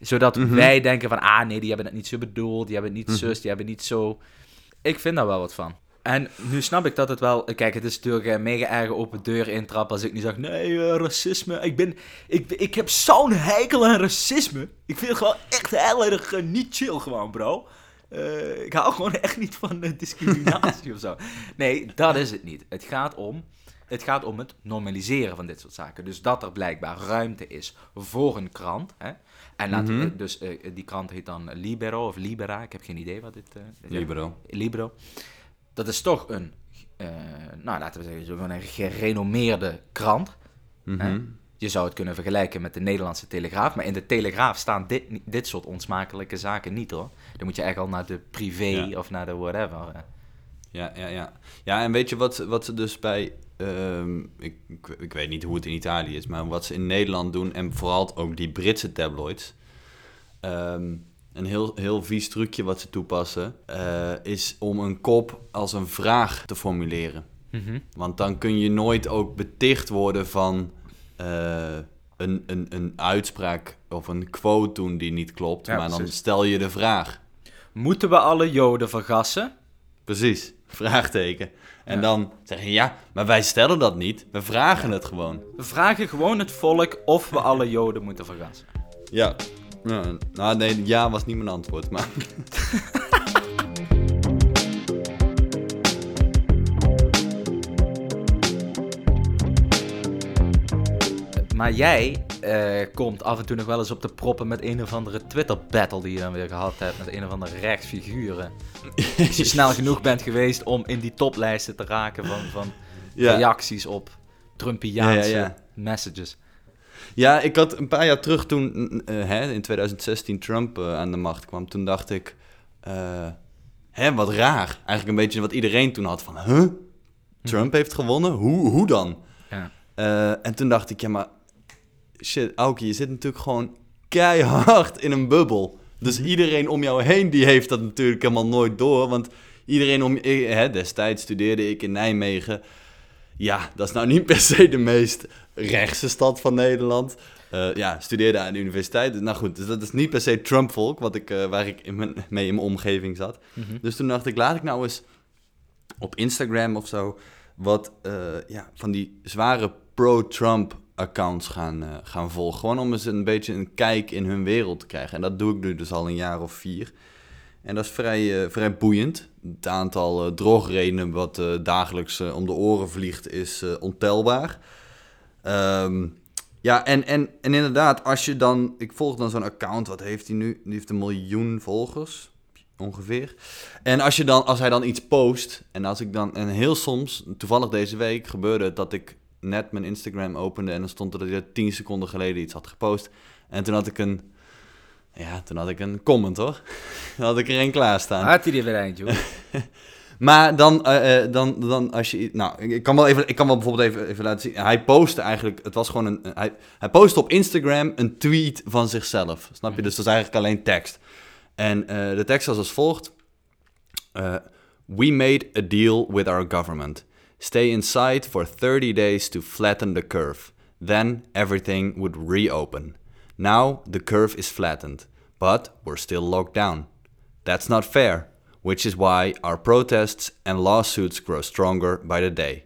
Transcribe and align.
zodat 0.00 0.36
Mhm. 0.36 0.54
wij 0.54 0.80
denken 0.80 1.08
van, 1.08 1.20
ah 1.20 1.46
nee, 1.46 1.58
die 1.60 1.68
hebben 1.68 1.86
het 1.86 1.94
niet 1.94 2.06
zo 2.06 2.18
bedoeld, 2.18 2.66
die 2.66 2.76
hebben 2.76 2.96
het 2.96 3.08
niet 3.08 3.18
zus, 3.18 3.40
die 3.40 3.48
hebben 3.48 3.66
het 3.66 3.76
niet 3.76 3.84
zo. 3.86 4.18
Ik 4.82 4.98
vind 4.98 5.16
daar 5.16 5.26
wel 5.26 5.38
wat 5.40 5.54
van. 5.54 5.76
En 6.02 6.28
nu 6.36 6.62
snap 6.62 6.86
ik 6.86 6.96
dat 6.96 7.08
het 7.08 7.20
wel... 7.20 7.44
Kijk, 7.44 7.74
het 7.74 7.84
is 7.84 7.96
natuurlijk 7.96 8.26
een 8.26 8.42
mega 8.42 8.66
erge 8.68 8.94
open 8.94 9.22
deur 9.22 9.48
intrappen 9.48 9.96
als 9.96 10.04
ik 10.04 10.12
nu 10.12 10.20
zeg... 10.20 10.36
Nee, 10.36 10.90
eh, 10.90 10.96
racisme. 10.96 11.58
Ik 11.60 11.76
ben... 11.76 11.96
Ik, 12.26 12.50
ik 12.50 12.74
heb 12.74 12.88
zo'n 12.88 13.32
heikel 13.32 13.86
aan 13.86 14.00
racisme. 14.00 14.68
Ik 14.86 14.96
vind 14.98 15.08
het 15.08 15.18
gewoon 15.18 15.34
echt 15.48 15.70
heel 15.70 16.04
erg 16.04 16.32
eh, 16.32 16.42
niet 16.42 16.76
chill 16.76 16.98
gewoon, 16.98 17.30
bro. 17.30 17.68
Eh, 18.08 18.64
ik 18.64 18.72
hou 18.72 18.92
gewoon 18.94 19.12
echt 19.12 19.36
niet 19.36 19.54
van 19.54 19.82
eh, 19.82 19.90
discriminatie 19.98 20.92
of 20.94 21.00
zo. 21.00 21.16
Nee, 21.56 21.90
dat 21.94 22.16
is 22.16 22.30
het 22.30 22.44
niet. 22.44 22.64
Het 22.68 22.84
gaat 22.84 23.14
om... 23.14 23.44
Het 23.86 24.02
gaat 24.02 24.24
om 24.24 24.38
het 24.38 24.54
normaliseren 24.62 25.36
van 25.36 25.46
dit 25.46 25.60
soort 25.60 25.74
zaken. 25.74 26.04
Dus 26.04 26.22
dat 26.22 26.42
er 26.42 26.52
blijkbaar 26.52 26.98
ruimte 26.98 27.46
is 27.46 27.76
voor 27.94 28.36
een 28.36 28.52
krant. 28.52 28.94
Hè? 28.98 29.10
En 29.58 29.70
Mhm. 29.84 30.16
dus 30.16 30.38
eh, 30.38 30.58
die 30.74 30.84
krant 30.84 31.10
heet 31.10 31.26
dan 31.26 31.50
Libero 31.52 32.06
of 32.06 32.16
Libera. 32.16 32.62
Ik 32.62 32.72
heb 32.72 32.82
geen 32.82 32.96
idee 32.96 33.20
wat 33.20 33.34
dit... 33.34 33.48
eh, 33.56 33.62
Libero. 33.90 34.36
Libro. 34.46 34.92
Dat 35.74 35.88
is 35.88 36.00
toch 36.00 36.28
een, 36.28 36.52
eh, 36.96 37.06
nou 37.62 37.78
laten 37.78 38.00
we 38.00 38.06
zeggen, 38.06 38.26
zo'n 38.26 38.50
een 38.50 38.62
gerenommeerde 38.62 39.80
krant. 39.92 40.36
Mhm. 40.82 41.00
Hè? 41.00 41.18
Je 41.56 41.68
zou 41.68 41.84
het 41.84 41.94
kunnen 41.94 42.14
vergelijken 42.14 42.60
met 42.60 42.74
de 42.74 42.80
Nederlandse 42.80 43.26
Telegraaf. 43.26 43.74
Maar 43.76 43.84
in 43.84 43.92
de 43.92 44.06
Telegraaf 44.06 44.56
staan 44.58 44.86
dit, 44.86 45.02
dit 45.24 45.46
soort 45.46 45.66
onsmakelijke 45.66 46.36
zaken 46.36 46.72
niet 46.72 46.90
hoor. 46.90 47.10
Dan 47.36 47.46
moet 47.46 47.56
je 47.56 47.62
echt 47.62 47.78
al 47.78 47.88
naar 47.88 48.06
de 48.06 48.18
privé 48.30 48.64
Ja. 48.64 48.98
of 48.98 49.10
naar 49.10 49.26
de 49.26 49.34
whatever. 49.34 50.04
Ja, 50.70 50.92
ja, 50.96 51.06
ja. 51.06 51.32
Ja, 51.64 51.82
en 51.82 51.92
weet 51.92 52.08
je 52.08 52.16
wat, 52.16 52.38
wat 52.38 52.64
ze 52.64 52.74
dus 52.74 52.98
bij... 52.98 53.32
ehm, 53.56 54.18
ik, 54.20 54.54
ik, 54.68 54.88
ik 54.98 55.12
weet 55.12 55.28
niet 55.28 55.42
hoe 55.42 55.54
het 55.54 55.66
in 55.66 55.72
Italië 55.72 56.16
is, 56.16 56.26
maar 56.26 56.48
wat 56.48 56.64
ze 56.64 56.74
in 56.74 56.86
Nederland 56.86 57.32
doen... 57.32 57.52
en 57.52 57.72
vooral 57.72 58.16
ook 58.16 58.36
die 58.36 58.52
Britse 58.52 58.92
tabloids... 58.92 59.54
ehm, 60.40 60.96
een 61.32 61.44
heel, 61.46 61.72
heel 61.74 62.02
vies 62.02 62.28
trucje 62.28 62.62
wat 62.62 62.80
ze 62.80 62.90
toepassen... 62.90 63.54
eh, 63.66 64.12
is 64.22 64.56
om 64.58 64.78
een 64.78 65.00
kop 65.00 65.40
als 65.50 65.72
een 65.72 65.86
vraag 65.86 66.46
te 66.46 66.54
formuleren. 66.56 67.26
Mhm. 67.50 67.78
Want 67.96 68.16
dan 68.16 68.38
kun 68.38 68.58
je 68.58 68.70
nooit 68.70 69.08
ook 69.08 69.36
beticht 69.36 69.88
worden 69.88 70.26
van... 70.26 70.72
eh, 71.16 71.76
een, 72.16 72.42
een, 72.46 72.66
een 72.68 72.92
uitspraak 72.96 73.76
of 73.88 74.08
een 74.08 74.30
quote 74.30 74.72
doen 74.72 74.98
die 74.98 75.12
niet 75.12 75.32
klopt... 75.32 75.66
Ja, 75.66 75.76
maar 75.76 75.88
dan 75.88 75.98
precies. 75.98 76.16
stel 76.16 76.44
je 76.44 76.58
de 76.58 76.70
vraag. 76.70 77.20
Moeten 77.72 78.08
we 78.08 78.18
alle 78.18 78.50
Joden 78.50 78.88
vergassen? 78.88 79.52
Precies, 80.04 80.54
vraagteken. 80.68 81.50
En 81.84 81.94
Ja. 81.94 82.00
dan 82.00 82.32
zeg 82.44 82.62
je, 82.62 82.72
ja, 82.72 82.96
maar 83.12 83.26
wij 83.26 83.42
stellen 83.42 83.78
dat 83.78 83.96
niet. 83.96 84.26
We 84.32 84.42
vragen 84.42 84.90
het 84.90 85.04
gewoon. 85.04 85.42
We 85.56 85.62
vragen 85.62 86.08
gewoon 86.08 86.38
het 86.38 86.50
volk 86.52 86.98
of 87.04 87.30
we 87.30 87.40
alle 87.40 87.70
Joden 87.70 88.02
moeten 88.02 88.24
vergassen. 88.24 88.66
Ja. 89.10 89.36
nou, 90.32 90.56
nee, 90.56 90.86
ja 90.86 91.10
was 91.10 91.26
niet 91.26 91.36
mijn 91.36 91.48
antwoord, 91.48 91.90
maar... 91.90 92.06
Maar 101.58 101.72
jij 101.72 102.24
eh, 102.40 102.94
komt 102.94 103.22
af 103.22 103.38
en 103.38 103.46
toe 103.46 103.56
nog 103.56 103.66
wel 103.66 103.78
eens 103.78 103.90
op 103.90 104.02
de 104.02 104.08
proppen 104.08 104.48
met 104.48 104.62
een 104.62 104.82
of 104.82 104.92
andere 104.92 105.26
Twitter-battle 105.26 106.02
die 106.02 106.12
je 106.12 106.18
dan 106.18 106.32
weer 106.32 106.48
gehad 106.48 106.74
hebt 106.78 106.98
met 106.98 107.12
een 107.14 107.24
of 107.24 107.30
andere 107.30 107.58
rechtsfiguren. 107.58 108.52
Als 109.28 109.36
je 109.36 109.44
snel 109.44 109.68
genoeg 109.70 110.00
bent 110.00 110.22
geweest 110.22 110.62
om 110.62 110.82
in 110.86 111.00
die 111.00 111.14
toplijsten 111.14 111.76
te 111.76 111.84
raken 111.84 112.26
van, 112.26 112.38
van 112.38 112.72
Ja. 113.14 113.34
reacties 113.34 113.86
op 113.86 114.10
Trumpiaanse 114.56 115.30
Ja, 115.30 115.36
ja, 115.36 115.44
ja. 115.44 115.54
messages. 115.74 116.36
Ja, 117.14 117.40
ik 117.40 117.56
had 117.56 117.78
een 117.78 117.88
paar 117.88 118.06
jaar 118.06 118.20
terug 118.20 118.46
toen, 118.46 118.90
eh, 119.04 119.24
hè, 119.28 119.52
in 119.52 119.62
2016, 119.62 120.38
Trump 120.38 120.78
eh, 120.78 120.94
aan 120.94 121.10
de 121.10 121.16
macht 121.16 121.44
kwam. 121.44 121.68
Toen 121.68 121.84
dacht 121.84 122.10
ik, 122.10 122.36
hè, 123.90 124.14
wat 124.14 124.30
raar. 124.30 124.78
Eigenlijk 124.86 125.08
een 125.08 125.24
beetje 125.24 125.40
wat 125.40 125.52
iedereen 125.52 125.92
toen 125.92 126.04
had 126.04 126.22
van, 126.22 126.38
huh? 126.38 126.64
Trump 127.42 127.72
heeft 127.72 127.94
gewonnen? 127.94 128.30
Hoe, 128.32 128.68
hoe 128.70 128.86
dan? 128.86 129.18
Ja. 129.50 129.70
En 130.42 130.54
toen 130.54 130.68
dacht 130.68 130.90
ik, 130.90 131.00
ja, 131.00 131.08
maar 131.08 131.26
shit, 132.24 132.52
Auke, 132.54 132.86
je 132.86 132.92
zit 132.92 133.08
natuurlijk 133.08 133.42
gewoon 133.42 133.76
keihard 134.08 135.02
in 135.02 135.12
een 135.12 135.28
bubbel. 135.28 135.78
Dus 135.98 136.20
iedereen 136.20 136.68
om 136.68 136.82
jou 136.82 137.02
heen, 137.02 137.30
die 137.30 137.44
heeft 137.44 137.68
dat 137.68 137.80
natuurlijk 137.80 138.22
helemaal 138.22 138.46
nooit 138.46 138.78
door. 138.78 139.08
Want 139.08 139.28
iedereen 139.64 140.02
om 140.02 140.16
hè, 140.22 140.70
destijds 140.70 141.22
studeerde 141.22 141.70
ik 141.70 141.82
in 141.82 141.92
Nijmegen. 141.92 142.62
Ja, 143.36 143.70
dat 143.74 143.88
is 143.88 143.94
nou 143.94 144.06
niet 144.06 144.26
per 144.26 144.40
se 144.40 144.68
de 144.68 144.78
meest 144.78 145.26
rechtse 145.54 146.08
stad 146.08 146.40
van 146.40 146.54
Nederland. 146.54 147.16
Eh, 147.50 147.74
ja, 147.74 148.00
studeerde 148.00 148.38
aan 148.38 148.52
de 148.52 148.58
universiteit. 148.58 149.20
Nou 149.20 149.36
goed, 149.36 149.56
dus 149.56 149.66
dat 149.66 149.82
is 149.82 149.92
niet 149.92 150.10
per 150.10 150.20
se 150.20 150.40
Trump-volk, 150.40 150.98
wat 150.98 151.14
ik, 151.14 151.30
eh, 151.30 151.44
waar 151.44 151.66
ik 151.66 151.80
in 151.80 151.96
mijn, 151.96 152.14
mee 152.28 152.46
in 152.46 152.54
mijn 152.54 152.66
omgeving 152.66 153.16
zat. 153.16 153.38
Mhm. 153.52 153.76
Dus 153.80 153.96
toen 153.96 154.08
dacht 154.08 154.26
ik, 154.26 154.36
laat 154.36 154.56
ik 154.56 154.62
nou 154.62 154.82
eens 154.82 155.02
op 155.98 156.16
Instagram 156.16 156.76
of 156.76 156.86
zo 156.88 157.18
wat 157.54 157.92
eh, 158.02 158.12
ja, 158.46 158.70
van 158.74 158.90
die 158.90 159.20
zware 159.22 159.72
pro-Trump 159.94 160.78
accounts 160.98 161.48
gaan, 161.48 161.82
eh, 161.82 161.88
gaan 162.02 162.30
volgen. 162.30 162.60
Gewoon 162.60 162.78
om 162.78 162.92
eens 162.92 163.04
een 163.04 163.24
beetje 163.24 163.54
een 163.54 163.74
kijk 163.74 164.10
in 164.10 164.24
hun 164.24 164.44
wereld 164.44 164.80
te 164.80 164.86
krijgen. 164.86 165.14
En 165.14 165.20
dat 165.20 165.38
doe 165.38 165.56
ik 165.56 165.62
nu 165.62 165.74
dus 165.74 165.92
al 165.92 166.08
een 166.08 166.14
jaar 166.14 166.40
of 166.40 166.52
vier. 166.52 166.92
En 167.62 167.74
dat 167.74 167.84
is 167.84 167.90
vrij, 167.90 168.44
eh, 168.44 168.50
vrij 168.50 168.76
boeiend. 168.76 169.28
Het 169.56 169.66
aantal 169.66 170.26
eh, 170.26 170.32
drogredenen 170.32 171.10
wat 171.10 171.42
dagelijks 171.62 172.20
om 172.20 172.46
de 172.46 172.52
oren 172.52 172.90
vliegt 172.90 173.32
is 173.32 173.64
ontelbaar. 173.80 174.58
Ehm, 175.42 176.06
ja, 176.60 176.84
en, 176.84 177.06
en, 177.06 177.28
en 177.40 177.54
inderdaad, 177.54 178.04
als 178.04 178.24
je 178.24 178.36
dan... 178.36 178.74
Ik 178.78 178.92
volg 178.92 179.16
dan 179.16 179.30
zo'n 179.30 179.42
account, 179.42 179.86
wat 179.86 180.00
heeft 180.00 180.26
hij 180.26 180.36
nu? 180.36 180.60
Die 180.64 180.72
heeft 180.72 180.90
een 180.90 180.98
miljoen 180.98 181.60
volgers, 181.60 182.30
ongeveer. 182.78 183.34
En 183.82 184.00
als, 184.00 184.16
je 184.16 184.24
dan, 184.24 184.46
als 184.46 184.58
hij 184.58 184.70
dan 184.70 184.82
iets 184.82 185.06
post, 185.06 185.64
en 185.70 185.84
als 185.84 186.00
ik 186.00 186.12
dan... 186.12 186.34
En 186.34 186.48
heel 186.48 186.74
soms, 186.74 187.24
toevallig 187.36 187.68
deze 187.68 187.96
week, 187.96 188.26
gebeurde 188.26 188.64
het 188.64 188.76
dat 188.76 188.92
ik 188.92 189.16
net 189.40 189.72
mijn 189.72 189.84
Instagram 189.84 190.36
opende... 190.36 190.72
en 190.72 190.80
dan 190.80 190.88
stond 190.88 191.12
er 191.12 191.18
dat 191.18 191.28
hij 191.28 191.44
10 191.52 191.72
seconden 191.72 192.08
geleden 192.08 192.42
iets 192.42 192.52
had 192.52 192.66
gepost. 192.66 193.10
En 193.48 193.64
toen 193.64 193.74
had 193.74 193.86
ik 193.86 193.98
een... 193.98 194.20
Ja, 195.14 195.40
toen 195.42 195.56
had 195.56 195.68
ik 195.68 195.80
een 195.80 196.02
comment, 196.02 196.36
hoor. 196.36 196.62
Dan 197.16 197.26
had 197.26 197.38
ik 197.38 197.48
er 197.48 197.60
een 197.60 197.70
klaarstaan. 197.70 198.24
Had 198.24 198.42
hij 198.42 198.52
die 198.52 198.62
weer 198.62 198.74
eind, 198.74 198.98
joh. 198.98 199.10
Maar 200.18 200.56
dan, 200.56 200.84
eh, 200.84 201.22
eh, 201.22 201.32
dan, 201.32 201.60
dan 201.60 201.92
als 201.92 202.10
je... 202.10 202.30
Nou, 202.32 202.62
ik- 202.62 202.82
kan 202.82 202.96
wel, 202.96 203.06
even, 203.06 203.28
ik 203.28 203.36
kan 203.36 203.46
wel 203.46 203.56
bijvoorbeeld 203.56 203.88
even, 203.88 204.06
even 204.06 204.24
laten 204.24 204.40
zien. 204.40 204.64
Hij 204.64 204.84
postte 204.84 205.20
eigenlijk... 205.20 205.60
Het 205.62 205.74
was 205.74 205.88
gewoon 205.88 206.06
een... 206.06 206.20
Hij, 206.34 206.52
hij 206.78 206.88
postte 206.90 207.20
op 207.20 207.30
Instagram 207.30 207.92
een 207.96 208.18
tweet 208.18 208.62
van 208.64 208.88
zichzelf. 208.88 209.50
Snap 209.52 209.76
je? 209.76 209.82
Dus 209.82 209.94
dat 209.94 210.06
is 210.06 210.12
eigenlijk 210.12 210.44
alleen 210.44 210.62
tekst. 210.62 210.98
En 211.54 211.88
eh, 211.88 212.16
de 212.16 212.24
tekst 212.24 212.46
was 212.46 212.56
als 212.56 212.72
volgt. 212.72 213.12
We 214.84 215.12
made 215.12 215.46
a 215.56 215.60
deal 215.60 216.12
with 216.12 216.28
our 216.28 216.44
government. 216.48 217.04
Stay 217.38 217.70
inside 217.70 218.26
for 218.26 218.44
30 218.44 218.92
days 218.92 219.28
to 219.28 219.40
flatten 219.40 219.94
the 219.94 220.02
curve. 220.02 220.52
Then 220.80 221.26
everything 221.34 221.98
would 222.00 222.16
reopen. 222.16 222.96
Now 223.36 223.82
the 223.86 224.00
curve 224.00 224.34
is 224.36 224.50
flattened, 224.50 225.06
but 225.38 225.68
we're 225.84 225.96
still 225.96 226.22
locked 226.22 226.54
down. 226.54 226.86
That's 227.44 227.68
not 227.68 227.84
fair, 227.84 228.28
which 228.62 228.84
is 228.84 228.96
why 228.96 229.34
our 229.42 229.56
protests 229.56 230.32
and 230.44 230.60
lawsuits 230.60 231.20
grow 231.20 231.42
stronger 231.42 231.98
by 231.98 232.20
the 232.20 232.30
day. 232.30 232.64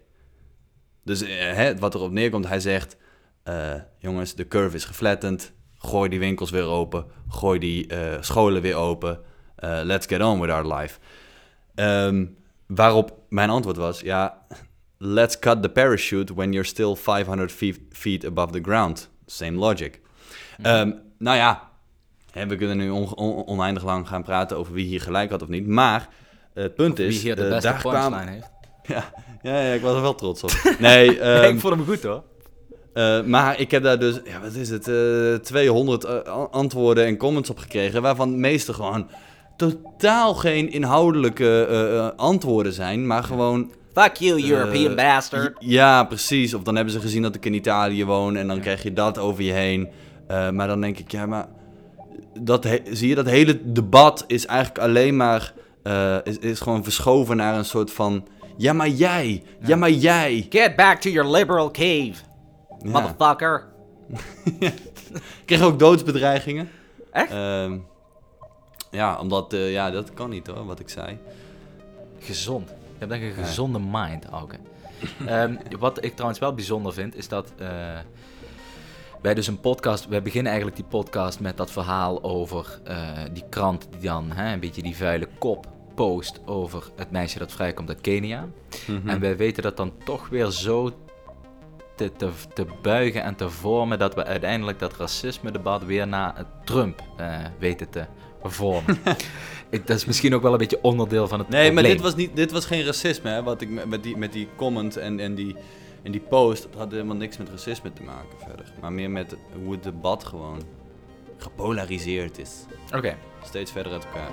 Dus 1.05 1.23
eh, 1.23 1.79
wat 1.79 1.95
erop 1.95 2.11
neerkomt, 2.11 2.49
hij 2.49 2.61
zegt: 2.61 2.97
eh, 3.43 3.75
Jongens, 3.99 4.35
de 4.35 4.49
curve 4.49 4.77
is 4.77 4.85
geflattend. 4.85 5.53
Gooi 5.79 6.09
die 6.09 6.19
winkels 6.19 6.51
weer 6.51 6.67
open. 6.67 7.05
Gooi 7.29 7.59
die 7.59 7.87
eh, 7.87 8.23
scholen 8.23 8.63
weer 8.63 8.77
open. 8.77 9.21
Let's 9.65 10.07
get 10.07 10.21
on 10.21 10.41
with 10.41 10.51
our 10.51 10.67
life. 10.67 10.99
Ehm, 11.75 12.27
waarop 12.75 13.19
mijn 13.29 13.51
antwoord 13.51 13.77
was: 13.77 14.01
Ja, 14.01 14.39
let's 14.99 15.39
cut 15.39 15.63
the 15.63 15.69
parachute 15.69 16.35
when 16.35 16.53
you're 16.53 16.67
still 16.69 16.95
500 16.95 17.53
feet, 17.53 17.79
feet 17.91 18.25
above 18.27 18.53
the 18.53 18.61
ground. 18.63 19.11
Same 19.27 19.59
logic. 19.59 20.01
Ehm, 20.63 20.91
nou 21.19 21.37
ja, 21.37 21.71
we 22.49 22.57
kunnen 22.57 22.77
nu 22.77 22.91
on- 22.91 23.15
on- 23.15 23.47
oneindig 23.47 23.85
lang 23.85 24.09
gaan 24.09 24.23
praten 24.23 24.57
over 24.57 24.73
wie 24.73 24.87
hier 24.87 25.01
gelijk 25.01 25.31
had 25.31 25.43
of 25.43 25.49
niet. 25.49 25.67
Maar 25.67 26.09
het 26.55 26.75
punt 26.75 26.99
is. 26.99 27.15
Wie 27.15 27.23
hier 27.23 27.37
de 27.37 27.45
eh, 27.45 27.51
beste 27.51 27.75
kwamen- 27.79 28.29
heeft. 28.29 28.51
ja, 28.95 29.13
ja, 29.43 29.61
ja, 29.61 29.73
ik 29.75 29.81
was 29.83 29.95
er 29.95 30.01
wel 30.03 30.15
trots 30.15 30.43
op. 30.43 30.51
Nee, 30.79 31.21
ehm, 31.21 31.55
ik 31.55 31.61
vond 31.61 31.75
hem 31.75 31.85
goed 31.85 32.03
hoor. 32.03 32.23
eh, 32.93 33.23
maar 33.23 33.61
ik 33.61 33.71
heb 33.71 33.83
daar 33.83 33.99
dus, 33.99 34.21
ja, 34.25 34.41
wat 34.41 34.55
is 34.55 34.69
het, 34.71 34.89
eh 34.89 35.35
200 35.35 36.05
eh, 36.05 36.19
antwoorden 36.51 37.05
en 37.07 37.17
comments 37.17 37.51
op 37.51 37.59
gekregen, 37.59 38.03
waarvan 38.03 38.31
de 38.31 38.37
meeste 38.37 38.73
gewoon 38.75 39.09
totaal 39.71 40.35
geen 40.35 40.71
inhoudelijke 40.71 41.67
eh, 41.67 41.99
eh, 41.99 42.11
antwoorden 42.17 42.73
zijn, 42.73 43.07
maar 43.07 43.25
gewoon... 43.25 43.71
Fuck 43.93 44.17
you, 44.17 44.51
European 44.51 44.95
bastard. 44.95 45.57
Ja, 45.59 46.05
precies. 46.05 46.55
Of 46.55 46.63
dan 46.63 46.75
hebben 46.75 46.93
ze 46.95 47.01
gezien 47.01 47.23
dat 47.23 47.35
ik 47.35 47.45
in 47.47 47.55
Italië 47.55 48.05
woon 48.05 48.37
en 48.37 48.47
dan 48.49 48.61
krijg 48.61 48.83
je 48.83 48.93
dat 48.93 49.19
over 49.19 49.43
je 49.43 49.53
heen. 49.53 49.89
Eh, 50.27 50.51
maar 50.51 50.67
dan 50.67 50.81
denk 50.81 50.99
ik, 50.99 51.11
ja, 51.11 51.27
maar 51.27 51.47
dat 52.41 52.69
zie 52.91 53.09
je, 53.09 53.15
dat 53.15 53.27
hele 53.27 53.73
debat 53.73 54.25
is 54.27 54.47
eigenlijk 54.47 54.79
alleen 54.79 55.17
maar, 55.17 55.53
eh, 55.83 56.17
is, 56.25 56.39
is 56.39 56.61
gewoon 56.61 56.85
verschoven 56.85 57.37
naar 57.37 57.59
een 57.59 57.65
soort 57.65 57.93
van, 57.93 58.27
ja, 58.57 58.73
maar 58.73 58.89
jij, 58.89 59.43
ja, 59.67 59.77
maar 59.77 59.91
jij. 59.91 60.47
Get 60.51 60.77
back 60.77 61.01
to 61.01 61.11
your 61.11 61.31
liberal 61.31 61.71
cave, 61.71 62.13
Ja. 62.79 62.91
motherfucker. 62.91 63.65
Ik 64.61 65.43
kreeg 65.45 65.63
ook 65.63 65.79
doodsbedreigingen. 65.79 66.69
Echt? 67.13 67.31
Ehm, 67.31 67.79
ja, 68.93 69.19
omdat, 69.19 69.53
eh, 69.53 69.73
ja, 69.73 69.91
dat 69.91 70.15
kan 70.15 70.31
niet 70.31 70.47
hoor, 70.47 70.67
wat 70.67 70.81
ik 70.81 70.89
zei. 70.89 71.19
Gezond. 72.19 72.69
Je 72.69 72.75
hebt 72.99 73.11
denk 73.11 73.23
ik 73.23 73.37
een 73.37 73.45
gezonde 73.45 73.81
mind, 73.91 74.25
Auke. 74.25 74.57
Ehm, 75.27 75.57
wat 75.79 76.05
ik 76.05 76.13
trouwens 76.13 76.41
wel 76.41 76.55
bijzonder 76.55 76.93
vind, 76.93 77.17
is 77.17 77.29
dat 77.29 77.53
eh, 77.59 77.69
wij 79.23 79.35
dus 79.35 79.47
een 79.47 79.61
podcast... 79.61 80.07
Wij 80.07 80.23
beginnen 80.23 80.53
eigenlijk 80.53 80.81
die 80.81 80.91
podcast 80.91 81.41
met 81.41 81.57
dat 81.57 81.71
verhaal 81.71 82.23
over 82.23 82.81
eh, 82.85 83.19
die 83.33 83.45
krant 83.49 83.89
die 83.91 84.01
dan 84.01 84.33
hè, 84.33 84.53
een 84.53 84.61
beetje 84.61 84.83
die 84.83 84.97
vuile 84.97 85.29
kop 85.39 85.67
post 85.95 86.41
over 86.45 86.91
het 86.97 87.11
meisje 87.11 87.39
dat 87.39 87.53
vrijkomt 87.53 87.89
uit 87.89 88.01
Kenia. 88.01 88.49
Mhm. 88.87 89.09
En 89.09 89.21
wij 89.21 89.37
weten 89.37 89.63
dat 89.63 89.77
dan 89.77 89.93
toch 90.05 90.29
weer 90.29 90.51
zo 90.51 90.91
te, 91.97 92.13
te, 92.13 92.31
te 92.55 92.67
buigen 92.83 93.23
en 93.23 93.35
te 93.35 93.51
vormen 93.51 93.99
dat 93.99 94.15
we 94.15 94.25
uiteindelijk 94.25 94.79
dat 94.79 94.97
racisme-debat 94.97 95.85
weer 95.85 96.09
naar 96.09 96.45
Trump 96.65 97.03
weten 97.59 97.91
te 97.91 98.07
vormen. 98.51 98.99
Ik- 99.71 99.87
dat 99.87 99.97
is 99.97 100.05
misschien 100.05 100.35
ook 100.35 100.43
wel 100.43 100.53
een 100.53 100.59
beetje 100.59 100.79
onderdeel 100.83 101.29
van 101.29 101.39
het 101.39 101.49
Nee, 101.49 101.61
maar 101.63 101.71
probleem. 101.73 101.93
dit 101.93 102.03
was, 102.03 102.15
niet, 102.15 102.37
dit 102.37 102.53
was 102.53 102.65
geen 102.67 102.85
racisme, 102.85 103.31
hè, 103.31 103.43
wat 103.43 103.61
ik 103.61 103.69
met 103.71 103.87
met 103.89 104.03
die, 104.03 104.17
met 104.17 104.33
die 104.33 104.49
comment 104.57 104.97
en, 104.97 105.21
en 105.21 105.35
die, 105.35 105.57
En 106.03 106.13
die 106.13 106.21
post 106.21 106.63
dat 106.63 106.75
had 106.81 106.91
helemaal 106.91 107.17
niks 107.17 107.37
met 107.37 107.49
racisme 107.49 107.93
te 107.93 108.03
maken 108.03 108.39
verder. 108.47 108.73
Maar 108.81 108.93
meer 108.93 109.11
met 109.11 109.37
hoe 109.63 109.73
het 109.73 109.83
debat 109.83 110.25
gewoon 110.25 110.63
gepolariseerd 111.39 112.39
is. 112.39 112.51
Oké. 112.97 113.17
Steeds 113.45 113.73
verder 113.73 113.93
uit 113.93 114.05
elkaar. 114.05 114.31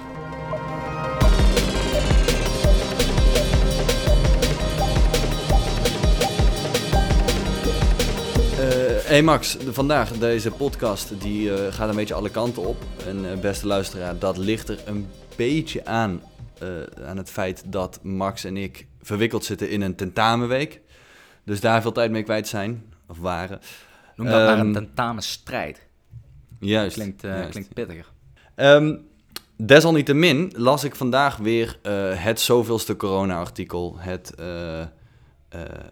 Hey 9.10 9.24
Max, 9.24 9.58
vandaag 9.70 10.12
deze 10.12 10.52
podcast 10.52 11.22
die 11.22 11.54
eh, 11.54 11.74
gaat 11.74 11.90
een 11.90 11.96
beetje 11.96 12.14
alle 12.14 12.30
kanten 12.30 12.68
op. 12.68 12.78
En 13.08 13.32
eh, 13.32 13.40
beste 13.40 13.68
luisteraar, 13.68 14.20
dat 14.20 14.38
ligt 14.38 14.70
er 14.70 14.80
een 14.86 15.08
beetje 15.36 15.86
aan, 15.86 16.22
eh, 16.60 16.68
aan 17.06 17.18
het 17.18 17.30
feit 17.30 17.64
dat 17.66 18.00
Max 18.04 18.44
en 18.44 18.58
ik 18.58 18.88
verwikkeld 19.02 19.46
zitten 19.46 19.70
in 19.70 19.82
een 19.82 19.96
tentamenweek. 19.96 20.82
Dus 21.44 21.60
daar 21.60 21.82
veel 21.82 21.92
tijd 21.92 22.12
mee 22.12 22.24
kwijt 22.24 22.48
zijn, 22.48 22.94
of 23.08 23.20
waren. 23.20 23.60
Noem 24.16 24.28
dat 24.28 24.46
maar 24.46 24.60
een 24.60 24.66
Ehm, 24.66 24.74
tentamenstrijd. 24.74 25.88
Juist. 26.60 26.96
Klinkt, 26.96 27.24
eh, 27.24 27.30
juist. 27.30 27.50
klinkt 27.50 27.74
pittiger. 27.74 28.06
Ehm, 28.56 28.96
desalniettemin 29.56 30.54
las 30.56 30.84
ik 30.84 30.96
vandaag 30.96 31.38
weer 31.38 31.80
het 32.16 32.40
zoveelste 32.40 32.96
corona-artikel. 32.96 33.96
Het, 34.00 34.34